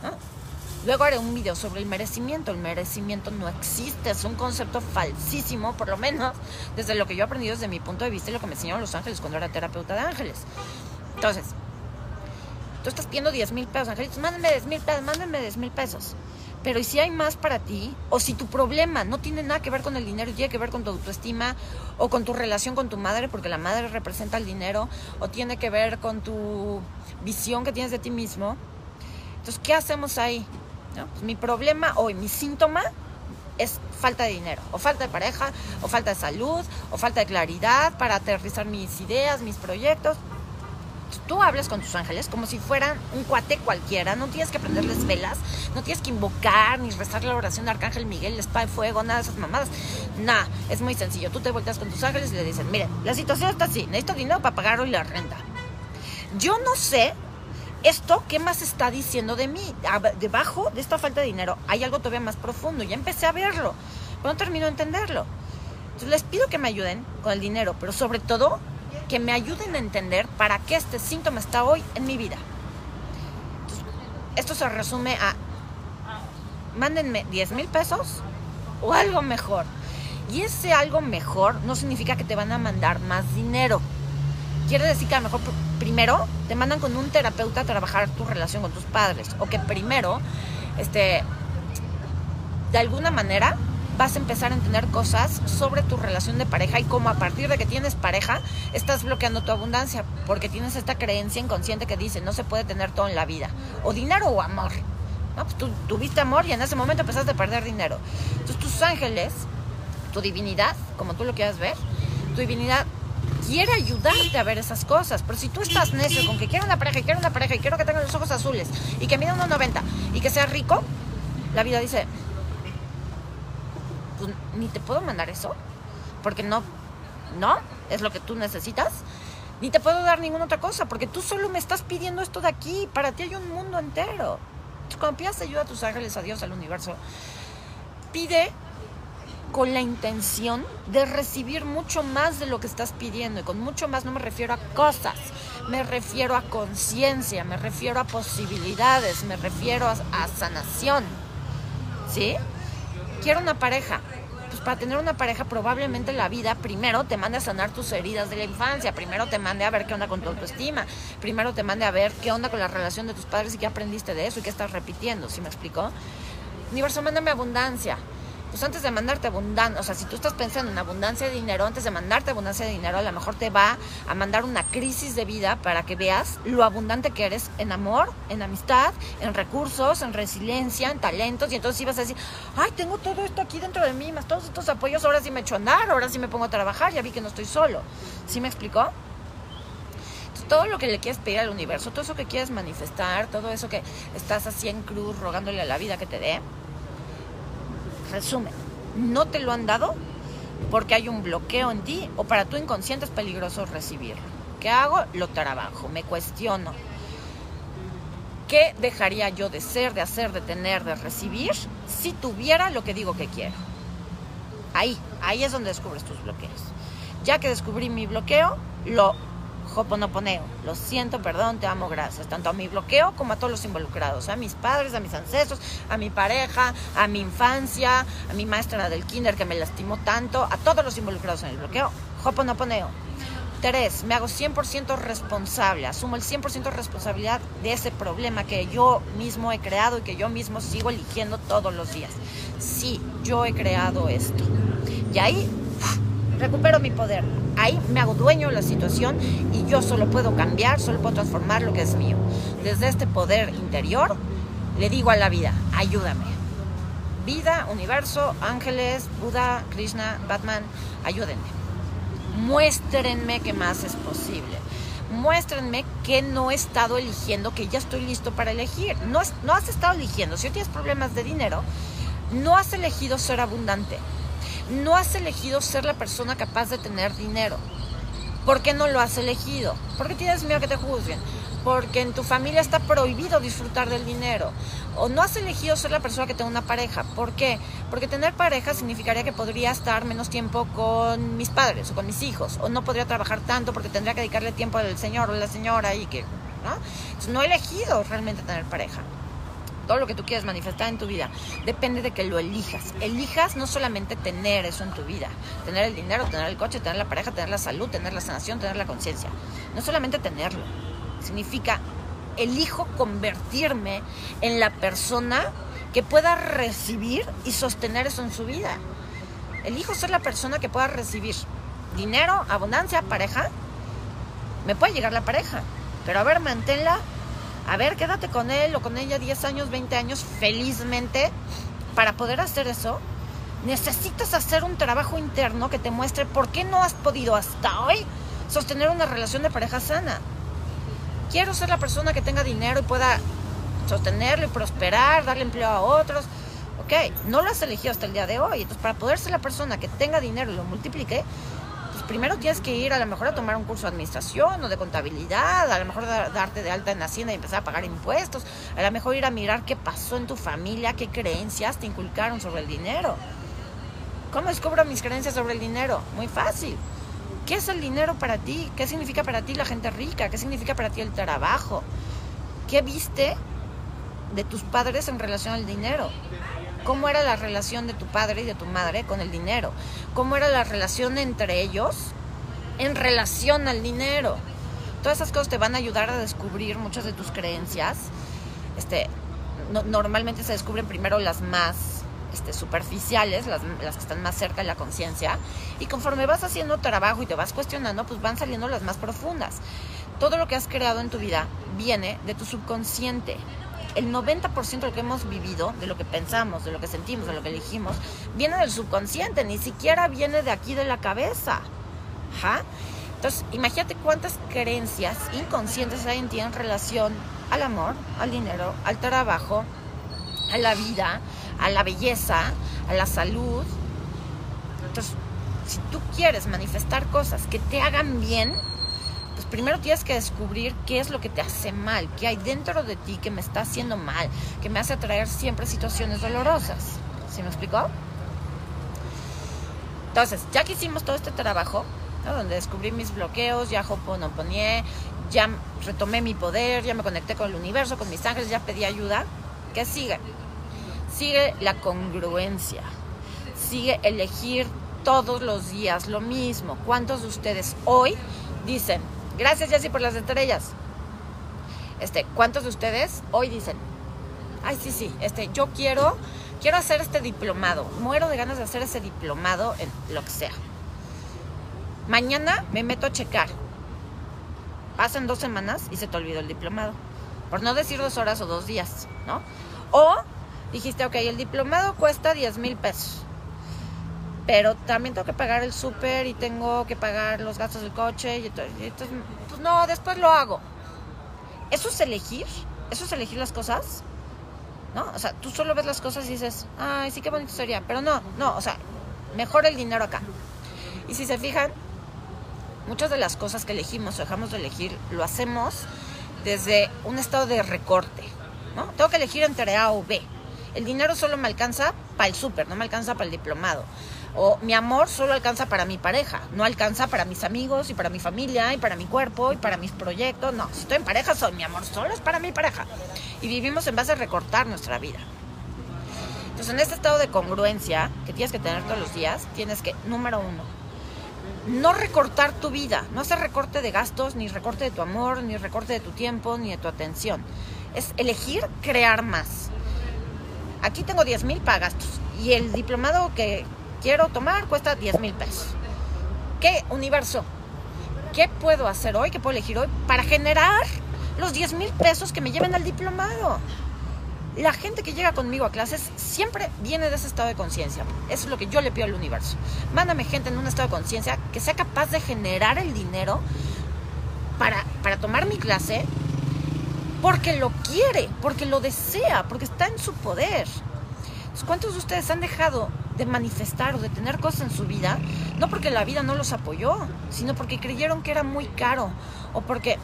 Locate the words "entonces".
11.16-11.44, 29.38-29.60, 65.86-66.10, 108.32-108.58, 181.56-181.80, 348.62-348.82, 413.16-413.44, 424.86-425.14, 440.08-440.40, 488.46-489.08, 526.50-526.74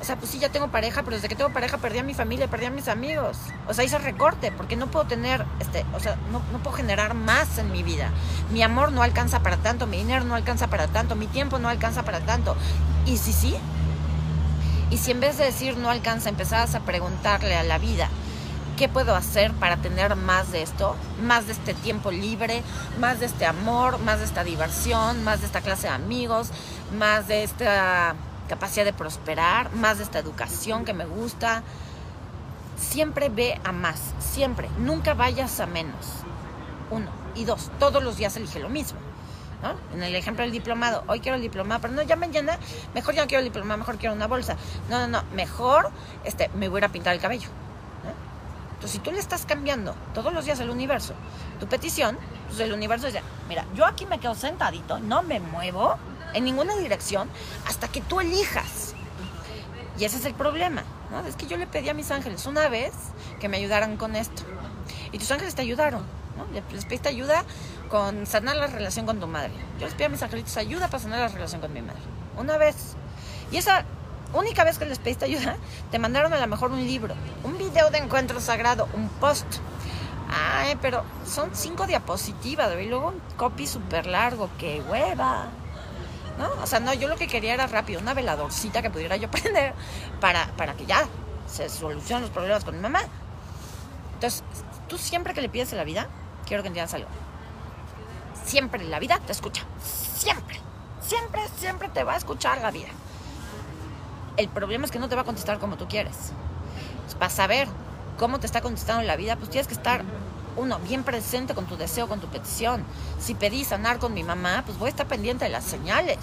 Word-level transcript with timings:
o 0.00 0.04
sea, 0.04 0.16
pues 0.16 0.30
sí, 0.30 0.38
ya 0.38 0.48
tengo 0.48 0.68
pareja, 0.68 1.02
pero 1.02 1.16
desde 1.16 1.28
que 1.28 1.34
tengo 1.34 1.52
pareja 1.52 1.76
perdí 1.78 1.98
a 1.98 2.04
mi 2.04 2.14
familia, 2.14 2.46
perdí 2.46 2.66
a 2.66 2.70
mis 2.70 2.86
amigos. 2.86 3.36
O 3.66 3.74
sea, 3.74 3.84
hice 3.84 3.98
recorte, 3.98 4.52
porque 4.52 4.76
no 4.76 4.86
puedo 4.86 5.06
tener, 5.06 5.44
este, 5.58 5.84
o 5.92 5.98
sea, 5.98 6.16
no, 6.30 6.40
no 6.52 6.58
puedo 6.62 6.76
generar 6.76 7.14
más 7.14 7.58
en 7.58 7.72
mi 7.72 7.82
vida. 7.82 8.10
Mi 8.52 8.62
amor 8.62 8.92
no 8.92 9.02
alcanza 9.02 9.40
para 9.40 9.56
tanto, 9.56 9.88
mi 9.88 9.98
dinero 9.98 10.24
no 10.24 10.36
alcanza 10.36 10.68
para 10.68 10.86
tanto, 10.86 11.16
mi 11.16 11.26
tiempo 11.26 11.58
no 11.58 11.68
alcanza 11.68 12.04
para 12.04 12.20
tanto. 12.20 12.56
Y 13.06 13.16
si 13.16 13.32
sí, 13.32 13.56
y 14.90 14.98
si 14.98 15.10
en 15.10 15.20
vez 15.20 15.36
de 15.36 15.44
decir 15.44 15.76
no 15.76 15.90
alcanza, 15.90 16.28
empezabas 16.28 16.76
a 16.76 16.80
preguntarle 16.80 17.56
a 17.56 17.64
la 17.64 17.78
vida, 17.78 18.08
¿qué 18.78 18.88
puedo 18.88 19.16
hacer 19.16 19.52
para 19.54 19.76
tener 19.76 20.14
más 20.14 20.52
de 20.52 20.62
esto? 20.62 20.94
Más 21.20 21.46
de 21.46 21.52
este 21.52 21.74
tiempo 21.74 22.12
libre, 22.12 22.62
más 23.00 23.18
de 23.18 23.26
este 23.26 23.44
amor, 23.44 23.98
más 23.98 24.20
de 24.20 24.24
esta 24.24 24.44
diversión, 24.44 25.24
más 25.24 25.40
de 25.40 25.46
esta 25.46 25.60
clase 25.60 25.88
de 25.88 25.94
amigos, 25.94 26.50
más 26.96 27.26
de 27.26 27.42
esta 27.42 28.14
capacidad 28.48 28.84
de 28.84 28.92
prosperar, 28.92 29.74
más 29.74 29.98
de 29.98 30.04
esta 30.04 30.20
educación 30.20 30.84
que 30.84 30.94
me 30.94 31.06
gusta. 31.06 31.64
Siempre 32.76 33.28
ve 33.30 33.60
a 33.64 33.72
más, 33.72 34.00
siempre. 34.20 34.68
Nunca 34.78 35.14
vayas 35.14 35.58
a 35.58 35.66
menos. 35.66 36.06
Uno. 36.90 37.10
Y 37.34 37.44
dos, 37.44 37.72
todos 37.80 38.00
los 38.02 38.16
días 38.16 38.36
elige 38.36 38.60
lo 38.60 38.68
mismo. 38.68 39.00
¿no? 39.60 39.74
En 39.92 40.04
el 40.04 40.14
ejemplo 40.14 40.44
del 40.44 40.52
diplomado, 40.52 41.02
hoy 41.08 41.18
quiero 41.18 41.34
el 41.34 41.42
diplomado, 41.42 41.80
pero 41.80 41.94
no, 41.94 42.02
ya 42.02 42.14
mañana, 42.14 42.60
mejor 42.94 43.16
ya 43.16 43.22
no 43.22 43.26
quiero 43.26 43.40
el 43.40 43.46
diplomado, 43.46 43.78
mejor 43.78 43.98
quiero 43.98 44.14
una 44.14 44.28
bolsa. 44.28 44.56
No, 44.88 45.00
no, 45.00 45.08
no, 45.08 45.24
mejor 45.34 45.90
este, 46.22 46.48
me 46.54 46.68
voy 46.68 46.80
a 46.84 46.88
pintar 46.90 47.12
el 47.16 47.20
cabello. 47.20 47.48
Entonces, 48.78 48.92
si 48.92 48.98
tú 49.00 49.10
le 49.10 49.18
estás 49.18 49.44
cambiando 49.44 49.96
todos 50.14 50.32
los 50.32 50.44
días 50.44 50.60
al 50.60 50.70
universo 50.70 51.14
tu 51.58 51.66
petición, 51.66 52.16
pues 52.46 52.60
el 52.60 52.72
universo 52.72 53.08
dice, 53.08 53.22
mira, 53.48 53.64
yo 53.74 53.84
aquí 53.84 54.06
me 54.06 54.20
quedo 54.20 54.36
sentadito, 54.36 55.00
no 55.00 55.24
me 55.24 55.40
muevo, 55.40 55.96
en 56.32 56.44
ninguna 56.44 56.76
dirección 56.76 57.28
hasta 57.66 57.88
que 57.88 58.00
tú 58.00 58.20
elijas. 58.20 58.94
Y 59.98 60.04
ese 60.04 60.18
es 60.18 60.24
el 60.26 60.34
problema, 60.34 60.84
¿no? 61.10 61.26
Es 61.26 61.34
que 61.34 61.48
yo 61.48 61.56
le 61.56 61.66
pedí 61.66 61.88
a 61.88 61.94
mis 61.94 62.12
ángeles 62.12 62.46
una 62.46 62.68
vez 62.68 62.92
que 63.40 63.48
me 63.48 63.56
ayudaran 63.56 63.96
con 63.96 64.14
esto. 64.14 64.44
Y 65.10 65.18
tus 65.18 65.28
ángeles 65.32 65.56
te 65.56 65.62
ayudaron, 65.62 66.02
¿no? 66.36 66.46
Les 66.72 66.84
pediste 66.84 67.08
ayuda 67.08 67.44
con 67.88 68.26
sanar 68.26 68.54
la 68.54 68.68
relación 68.68 69.06
con 69.06 69.18
tu 69.18 69.26
madre. 69.26 69.50
Yo 69.80 69.86
les 69.86 69.94
pedí 69.94 70.04
a 70.04 70.08
mis 70.08 70.22
angelitos 70.22 70.56
ayuda 70.56 70.86
para 70.86 71.02
sanar 71.02 71.18
la 71.18 71.28
relación 71.28 71.60
con 71.60 71.72
mi 71.72 71.82
madre. 71.82 72.00
Una 72.36 72.58
vez. 72.58 72.94
Y 73.50 73.56
esa 73.56 73.84
única 74.32 74.64
vez 74.64 74.78
que 74.78 74.84
les 74.84 74.98
pediste 74.98 75.24
ayuda, 75.24 75.56
te 75.90 75.98
mandaron 75.98 76.32
a 76.32 76.38
lo 76.38 76.46
mejor 76.46 76.70
un 76.70 76.84
libro, 76.86 77.14
un 77.44 77.56
video 77.58 77.90
de 77.90 77.98
encuentro 77.98 78.40
sagrado, 78.40 78.88
un 78.94 79.08
post. 79.08 79.46
Ay, 80.30 80.76
pero 80.82 81.04
son 81.26 81.50
cinco 81.54 81.86
diapositivas, 81.86 82.70
y 82.78 82.86
luego 82.86 83.08
un 83.08 83.20
copy 83.36 83.66
súper 83.66 84.06
largo, 84.06 84.50
qué 84.58 84.82
hueva. 84.82 85.48
¿no? 86.38 86.50
O 86.62 86.66
sea, 86.66 86.80
no, 86.80 86.92
yo 86.94 87.08
lo 87.08 87.16
que 87.16 87.26
quería 87.26 87.54
era 87.54 87.66
rápido, 87.66 88.00
una 88.00 88.14
veladorcita 88.14 88.82
que 88.82 88.90
pudiera 88.90 89.16
yo 89.16 89.30
prender 89.30 89.74
para, 90.20 90.46
para 90.56 90.74
que 90.74 90.86
ya 90.86 91.06
se 91.46 91.68
solucionen 91.68 92.22
los 92.22 92.30
problemas 92.30 92.64
con 92.64 92.76
mi 92.76 92.80
mamá. 92.80 93.00
Entonces, 94.14 94.42
tú 94.88 94.98
siempre 94.98 95.34
que 95.34 95.40
le 95.40 95.48
pides 95.48 95.72
a 95.72 95.76
la 95.76 95.84
vida, 95.84 96.08
quiero 96.46 96.62
que 96.62 96.68
entiendas 96.68 96.94
algo. 96.94 97.08
Siempre 98.44 98.84
la 98.84 98.98
vida 98.98 99.18
te 99.24 99.32
escucha. 99.32 99.64
Siempre. 99.82 100.60
Siempre, 101.00 101.42
siempre 101.58 101.88
te 101.88 102.04
va 102.04 102.14
a 102.14 102.16
escuchar 102.16 102.60
la 102.60 102.70
vida. 102.70 102.88
El 104.38 104.48
problema 104.48 104.84
es 104.84 104.92
que 104.92 105.00
no 105.00 105.08
te 105.08 105.16
va 105.16 105.22
a 105.22 105.24
contestar 105.24 105.58
como 105.58 105.76
tú 105.76 105.88
quieres. 105.88 106.32
para 107.18 107.30
saber 107.30 107.66
cómo 108.16 108.38
te 108.38 108.46
está 108.46 108.60
contestando 108.60 109.02
la 109.02 109.16
vida, 109.16 109.34
pues 109.34 109.50
tienes 109.50 109.66
que 109.66 109.74
estar 109.74 110.04
uno, 110.56 110.78
bien 110.78 111.02
presente 111.02 111.54
con 111.54 111.66
tu 111.66 111.76
deseo, 111.76 112.08
con 112.08 112.20
tu 112.20 112.28
petición. 112.28 112.84
Si 113.18 113.34
pedí 113.34 113.64
sanar 113.64 113.98
con 113.98 114.14
mi 114.14 114.22
mamá, 114.22 114.62
pues 114.64 114.78
voy 114.78 114.86
a 114.86 114.90
estar 114.90 115.06
pendiente 115.06 115.44
de 115.44 115.50
las 115.50 115.64
señales, 115.64 116.18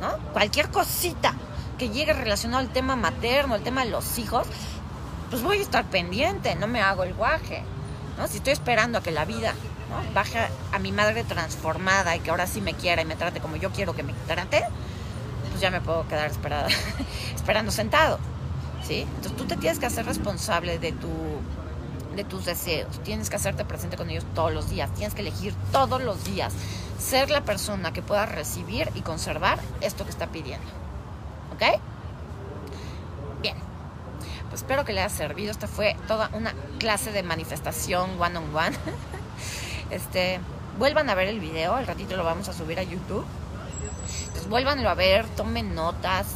¿no? 0.00 0.16
Cualquier 0.32 0.70
cosita 0.70 1.34
que 1.78 1.88
llegue 1.88 2.12
relacionado 2.12 2.60
al 2.60 2.72
tema 2.72 2.94
materno, 2.94 3.54
al 3.54 3.62
tema 3.62 3.84
de 3.84 3.90
los 3.90 4.18
hijos, 4.18 4.46
pues 5.30 5.42
voy 5.42 5.58
a 5.58 5.62
estar 5.62 5.84
pendiente, 5.84 6.54
no 6.54 6.68
me 6.68 6.80
hago 6.80 7.02
el 7.02 7.14
guaje, 7.14 7.64
¿no? 8.16 8.28
Si 8.28 8.36
estoy 8.36 8.52
esperando 8.52 8.98
a 8.98 9.02
que 9.02 9.10
la 9.10 9.24
vida 9.24 9.52
¿no? 9.90 10.14
baje 10.14 10.38
a 10.72 10.78
mi 10.78 10.92
madre 10.92 11.24
transformada 11.24 12.14
y 12.14 12.20
que 12.20 12.30
ahora 12.30 12.46
sí 12.46 12.60
me 12.60 12.74
quiera 12.74 13.02
y 13.02 13.04
me 13.04 13.16
trate 13.16 13.40
como 13.40 13.56
yo 13.56 13.70
quiero 13.70 13.94
que 13.94 14.04
me 14.04 14.12
trate, 14.28 14.64
pues 15.58 15.62
ya 15.62 15.70
me 15.72 15.80
puedo 15.80 16.06
quedar 16.06 16.30
esperada, 16.30 16.68
esperando 17.34 17.72
sentado, 17.72 18.20
¿sí? 18.86 19.00
Entonces 19.00 19.36
tú 19.36 19.44
te 19.44 19.56
tienes 19.56 19.80
que 19.80 19.86
hacer 19.86 20.06
responsable 20.06 20.78
de 20.78 20.92
tu 20.92 21.08
de 22.14 22.22
tus 22.22 22.44
deseos. 22.44 23.02
Tienes 23.02 23.28
que 23.28 23.36
hacerte 23.36 23.64
presente 23.64 23.96
con 23.96 24.08
ellos 24.08 24.24
todos 24.36 24.52
los 24.52 24.70
días. 24.70 24.92
Tienes 24.94 25.14
que 25.14 25.22
elegir 25.22 25.54
todos 25.72 26.00
los 26.00 26.22
días 26.24 26.52
ser 26.96 27.30
la 27.30 27.40
persona 27.44 27.92
que 27.92 28.02
pueda 28.02 28.24
recibir 28.24 28.88
y 28.94 29.00
conservar 29.00 29.58
esto 29.80 30.04
que 30.04 30.10
está 30.10 30.28
pidiendo. 30.28 30.66
¿Ok? 31.54 31.80
Bien. 33.42 33.56
Pues 34.50 34.62
espero 34.62 34.84
que 34.84 34.92
le 34.92 35.00
haya 35.00 35.08
servido. 35.08 35.50
Esta 35.50 35.66
fue 35.66 35.96
toda 36.06 36.30
una 36.34 36.54
clase 36.78 37.10
de 37.10 37.24
manifestación 37.24 38.10
one 38.20 38.38
on 38.38 38.54
one. 38.54 38.76
Este, 39.90 40.38
vuelvan 40.78 41.08
a 41.08 41.14
ver 41.14 41.28
el 41.28 41.40
video, 41.40 41.74
al 41.74 41.86
ratito 41.86 42.14
lo 42.14 42.22
vamos 42.22 42.48
a 42.48 42.52
subir 42.52 42.78
a 42.78 42.82
YouTube. 42.82 43.24
Vuélvanlo 44.48 44.88
a 44.88 44.94
ver, 44.94 45.26
tomen 45.36 45.74
notas 45.74 46.26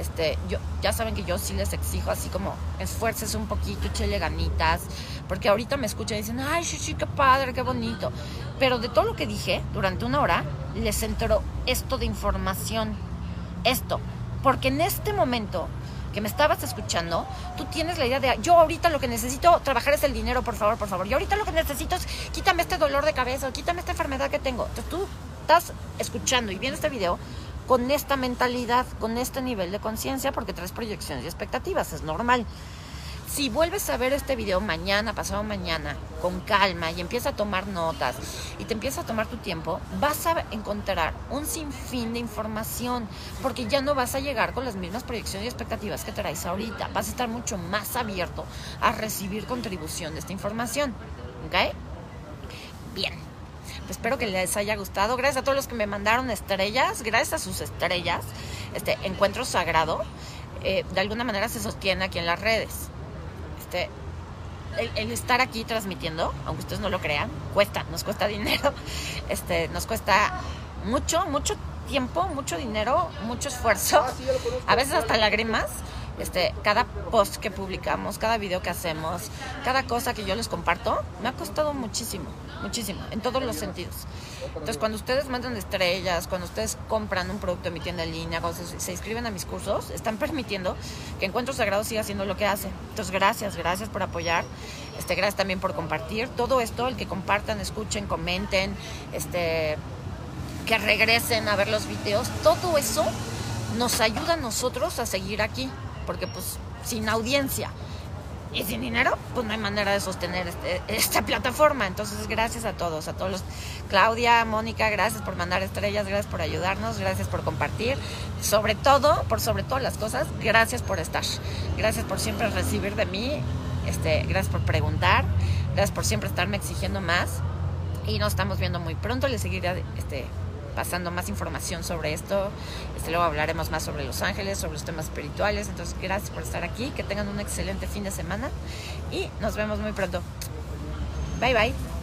este, 0.00 0.38
yo, 0.48 0.58
ya 0.80 0.94
saben 0.94 1.14
que 1.14 1.24
yo 1.24 1.36
sí 1.36 1.52
les 1.52 1.74
exijo 1.74 2.10
así 2.10 2.30
como 2.30 2.54
esfuerces 2.78 3.34
un 3.34 3.46
poquito, 3.46 3.86
échele 3.86 4.18
ganitas, 4.18 4.80
porque 5.28 5.50
ahorita 5.50 5.76
me 5.76 5.86
escuchan 5.86 6.16
y 6.16 6.22
dicen, 6.22 6.40
ay, 6.40 6.64
sí, 6.64 6.78
sí, 6.78 6.94
qué 6.94 7.06
padre, 7.06 7.52
qué 7.52 7.60
bonito. 7.60 8.10
Pero 8.58 8.78
de 8.78 8.88
todo 8.88 9.04
lo 9.04 9.14
que 9.14 9.26
dije 9.26 9.62
durante 9.74 10.06
una 10.06 10.20
hora, 10.20 10.44
les 10.74 11.02
entró 11.02 11.42
esto 11.66 11.98
de 11.98 12.06
información, 12.06 12.94
esto, 13.64 14.00
porque 14.42 14.68
en 14.68 14.80
este 14.80 15.12
momento 15.12 15.68
que 16.14 16.22
me 16.22 16.28
estabas 16.28 16.62
escuchando, 16.62 17.26
tú 17.58 17.66
tienes 17.66 17.98
la 17.98 18.06
idea 18.06 18.20
de, 18.20 18.38
yo 18.42 18.58
ahorita 18.58 18.88
lo 18.88 19.00
que 19.00 19.06
necesito 19.06 19.60
trabajar 19.62 19.92
es 19.92 20.02
el 20.02 20.14
dinero, 20.14 20.42
por 20.42 20.54
favor, 20.54 20.78
por 20.78 20.88
favor. 20.88 21.06
Yo 21.06 21.16
ahorita 21.16 21.36
lo 21.36 21.44
que 21.44 21.52
necesito 21.52 21.94
es, 21.94 22.06
quítame 22.32 22.62
este 22.62 22.78
dolor 22.78 23.04
de 23.04 23.12
cabeza, 23.12 23.52
quítame 23.52 23.80
esta 23.80 23.92
enfermedad 23.92 24.30
que 24.30 24.38
tengo. 24.38 24.64
Entonces 24.66 24.88
tú 24.88 25.06
estás 25.42 25.72
escuchando 25.98 26.52
y 26.52 26.58
viendo 26.58 26.74
este 26.76 26.88
video 26.88 27.18
con 27.70 27.88
esta 27.92 28.16
mentalidad, 28.16 28.84
con 28.98 29.16
este 29.16 29.40
nivel 29.40 29.70
de 29.70 29.78
conciencia, 29.78 30.32
porque 30.32 30.52
traes 30.52 30.72
proyecciones 30.72 31.22
y 31.22 31.28
expectativas, 31.28 31.92
es 31.92 32.02
normal. 32.02 32.44
Si 33.30 33.48
vuelves 33.48 33.88
a 33.90 33.96
ver 33.96 34.12
este 34.12 34.34
video 34.34 34.60
mañana, 34.60 35.14
pasado 35.14 35.44
mañana, 35.44 35.94
con 36.20 36.40
calma 36.40 36.90
y 36.90 37.00
empiezas 37.00 37.34
a 37.34 37.36
tomar 37.36 37.68
notas 37.68 38.16
y 38.58 38.64
te 38.64 38.74
empiezas 38.74 39.04
a 39.04 39.06
tomar 39.06 39.28
tu 39.28 39.36
tiempo, 39.36 39.78
vas 40.00 40.26
a 40.26 40.46
encontrar 40.50 41.14
un 41.30 41.46
sinfín 41.46 42.12
de 42.12 42.18
información, 42.18 43.06
porque 43.40 43.66
ya 43.66 43.80
no 43.82 43.94
vas 43.94 44.16
a 44.16 44.18
llegar 44.18 44.52
con 44.52 44.64
las 44.64 44.74
mismas 44.74 45.04
proyecciones 45.04 45.44
y 45.44 45.48
expectativas 45.48 46.02
que 46.02 46.10
traes 46.10 46.46
ahorita. 46.46 46.88
Vas 46.92 47.06
a 47.06 47.10
estar 47.12 47.28
mucho 47.28 47.56
más 47.56 47.94
abierto 47.94 48.44
a 48.80 48.90
recibir 48.90 49.46
contribución 49.46 50.14
de 50.14 50.18
esta 50.18 50.32
información. 50.32 50.92
¿Ok? 51.46 51.72
Bien 52.96 53.29
espero 53.90 54.18
que 54.18 54.26
les 54.26 54.56
haya 54.56 54.76
gustado. 54.76 55.16
Gracias 55.16 55.38
a 55.38 55.42
todos 55.42 55.56
los 55.56 55.66
que 55.66 55.74
me 55.74 55.86
mandaron 55.86 56.30
estrellas. 56.30 57.02
Gracias 57.02 57.34
a 57.34 57.38
sus 57.38 57.60
estrellas. 57.60 58.24
Este 58.74 58.98
encuentro 59.02 59.44
sagrado. 59.44 60.02
Eh, 60.62 60.84
de 60.92 61.00
alguna 61.00 61.24
manera 61.24 61.48
se 61.48 61.60
sostiene 61.60 62.04
aquí 62.04 62.18
en 62.18 62.26
las 62.26 62.40
redes. 62.40 62.88
Este, 63.60 63.88
el, 64.78 65.10
estar 65.10 65.40
aquí 65.40 65.64
transmitiendo, 65.64 66.34
aunque 66.46 66.62
ustedes 66.62 66.80
no 66.80 66.90
lo 66.90 67.00
crean, 67.00 67.30
cuesta, 67.54 67.84
nos 67.90 68.04
cuesta 68.04 68.26
dinero. 68.26 68.72
Este, 69.28 69.68
nos 69.68 69.86
cuesta 69.86 70.40
mucho, 70.84 71.24
mucho 71.26 71.54
tiempo, 71.88 72.26
mucho 72.28 72.56
dinero, 72.56 73.08
mucho 73.24 73.48
esfuerzo. 73.48 74.04
Ah, 74.04 74.72
a 74.72 74.76
veces 74.76 74.94
hasta 74.94 75.16
lágrimas. 75.16 75.66
Este, 76.20 76.54
cada 76.62 76.84
post 76.84 77.36
que 77.36 77.50
publicamos, 77.50 78.18
cada 78.18 78.38
video 78.38 78.62
que 78.62 78.70
hacemos, 78.70 79.30
cada 79.64 79.84
cosa 79.84 80.14
que 80.14 80.24
yo 80.24 80.34
les 80.34 80.48
comparto, 80.48 81.02
me 81.22 81.28
ha 81.28 81.32
costado 81.32 81.74
muchísimo 81.74 82.28
muchísimo, 82.62 83.00
en 83.10 83.20
todos 83.20 83.42
los 83.42 83.56
sentidos. 83.56 83.94
Entonces, 84.48 84.78
cuando 84.78 84.96
ustedes 84.96 85.28
mandan 85.28 85.56
estrellas, 85.56 86.26
cuando 86.28 86.46
ustedes 86.46 86.76
compran 86.88 87.30
un 87.30 87.38
producto 87.38 87.68
en 87.68 87.74
mi 87.74 87.80
tienda 87.80 88.04
en 88.04 88.12
línea, 88.12 88.40
cuando 88.40 88.60
se, 88.78 88.92
inscriben 88.92 89.26
a 89.26 89.30
mis 89.30 89.44
cursos, 89.44 89.90
están 89.90 90.16
permitiendo 90.16 90.76
que 91.18 91.26
Encuentro 91.26 91.54
Sagrado 91.54 91.84
siga 91.84 92.00
haciendo 92.02 92.24
lo 92.24 92.36
que 92.36 92.46
hace. 92.46 92.68
Entonces, 92.90 93.10
gracias, 93.12 93.56
gracias 93.56 93.88
por 93.88 94.02
apoyar. 94.02 94.44
Este, 94.98 95.14
gracias 95.14 95.36
también 95.36 95.60
por 95.60 95.74
compartir 95.74 96.28
todo 96.28 96.60
esto, 96.60 96.88
el 96.88 96.96
que 96.96 97.06
compartan, 97.06 97.60
escuchen, 97.60 98.06
comenten, 98.06 98.74
este 99.12 99.76
que 100.66 100.78
regresen 100.78 101.48
a 101.48 101.56
ver 101.56 101.66
los 101.66 101.88
videos, 101.88 102.28
todo 102.44 102.78
eso 102.78 103.04
nos 103.76 104.00
ayuda 104.00 104.34
a 104.34 104.36
nosotros 104.36 105.00
a 105.00 105.06
seguir 105.06 105.42
aquí, 105.42 105.68
porque 106.10 106.26
pues 106.26 106.58
sin 106.84 107.08
audiencia 107.08 107.70
y 108.52 108.64
sin 108.64 108.80
dinero, 108.80 109.16
pues 109.32 109.46
no 109.46 109.52
hay 109.52 109.60
manera 109.60 109.92
de 109.92 110.00
sostener 110.00 110.48
este, 110.48 110.82
esta 110.88 111.22
plataforma. 111.22 111.86
Entonces, 111.86 112.26
gracias 112.26 112.64
a 112.64 112.72
todos, 112.72 113.06
a 113.06 113.12
todos 113.12 113.30
los. 113.30 113.44
Claudia, 113.88 114.44
Mónica, 114.44 114.90
gracias 114.90 115.22
por 115.22 115.36
mandar 115.36 115.62
estrellas, 115.62 116.08
gracias 116.08 116.26
por 116.26 116.40
ayudarnos, 116.40 116.98
gracias 116.98 117.28
por 117.28 117.44
compartir. 117.44 117.96
Sobre 118.42 118.74
todo, 118.74 119.22
por 119.28 119.40
sobre 119.40 119.62
todas 119.62 119.84
las 119.84 119.98
cosas, 119.98 120.26
gracias 120.42 120.82
por 120.82 120.98
estar. 120.98 121.22
Gracias 121.76 122.04
por 122.04 122.18
siempre 122.18 122.50
recibir 122.50 122.96
de 122.96 123.06
mí. 123.06 123.40
Este, 123.86 124.24
gracias 124.24 124.50
por 124.50 124.62
preguntar. 124.62 125.24
Gracias 125.74 125.92
por 125.92 126.04
siempre 126.04 126.28
estarme 126.28 126.56
exigiendo 126.56 127.00
más. 127.00 127.38
Y 128.08 128.18
nos 128.18 128.32
estamos 128.32 128.58
viendo 128.58 128.80
muy 128.80 128.96
pronto. 128.96 129.28
Les 129.28 129.40
seguiré 129.40 129.84
este, 129.96 130.26
pasando 130.74 131.10
más 131.10 131.28
información 131.28 131.84
sobre 131.84 132.12
esto. 132.12 132.50
Este, 132.96 133.10
luego 133.10 133.24
hablaremos 133.24 133.70
más 133.70 133.82
sobre 133.82 134.04
Los 134.04 134.22
Ángeles, 134.22 134.58
sobre 134.58 134.74
los 134.74 134.84
temas 134.84 135.06
espirituales. 135.06 135.68
Entonces, 135.68 135.94
gracias 136.00 136.30
por 136.30 136.42
estar 136.42 136.64
aquí. 136.64 136.90
Que 136.90 137.02
tengan 137.02 137.28
un 137.28 137.40
excelente 137.40 137.86
fin 137.86 138.04
de 138.04 138.10
semana 138.10 138.50
y 139.12 139.28
nos 139.40 139.56
vemos 139.56 139.78
muy 139.78 139.92
pronto. 139.92 140.22
Bye 141.40 141.54
bye. 141.54 141.99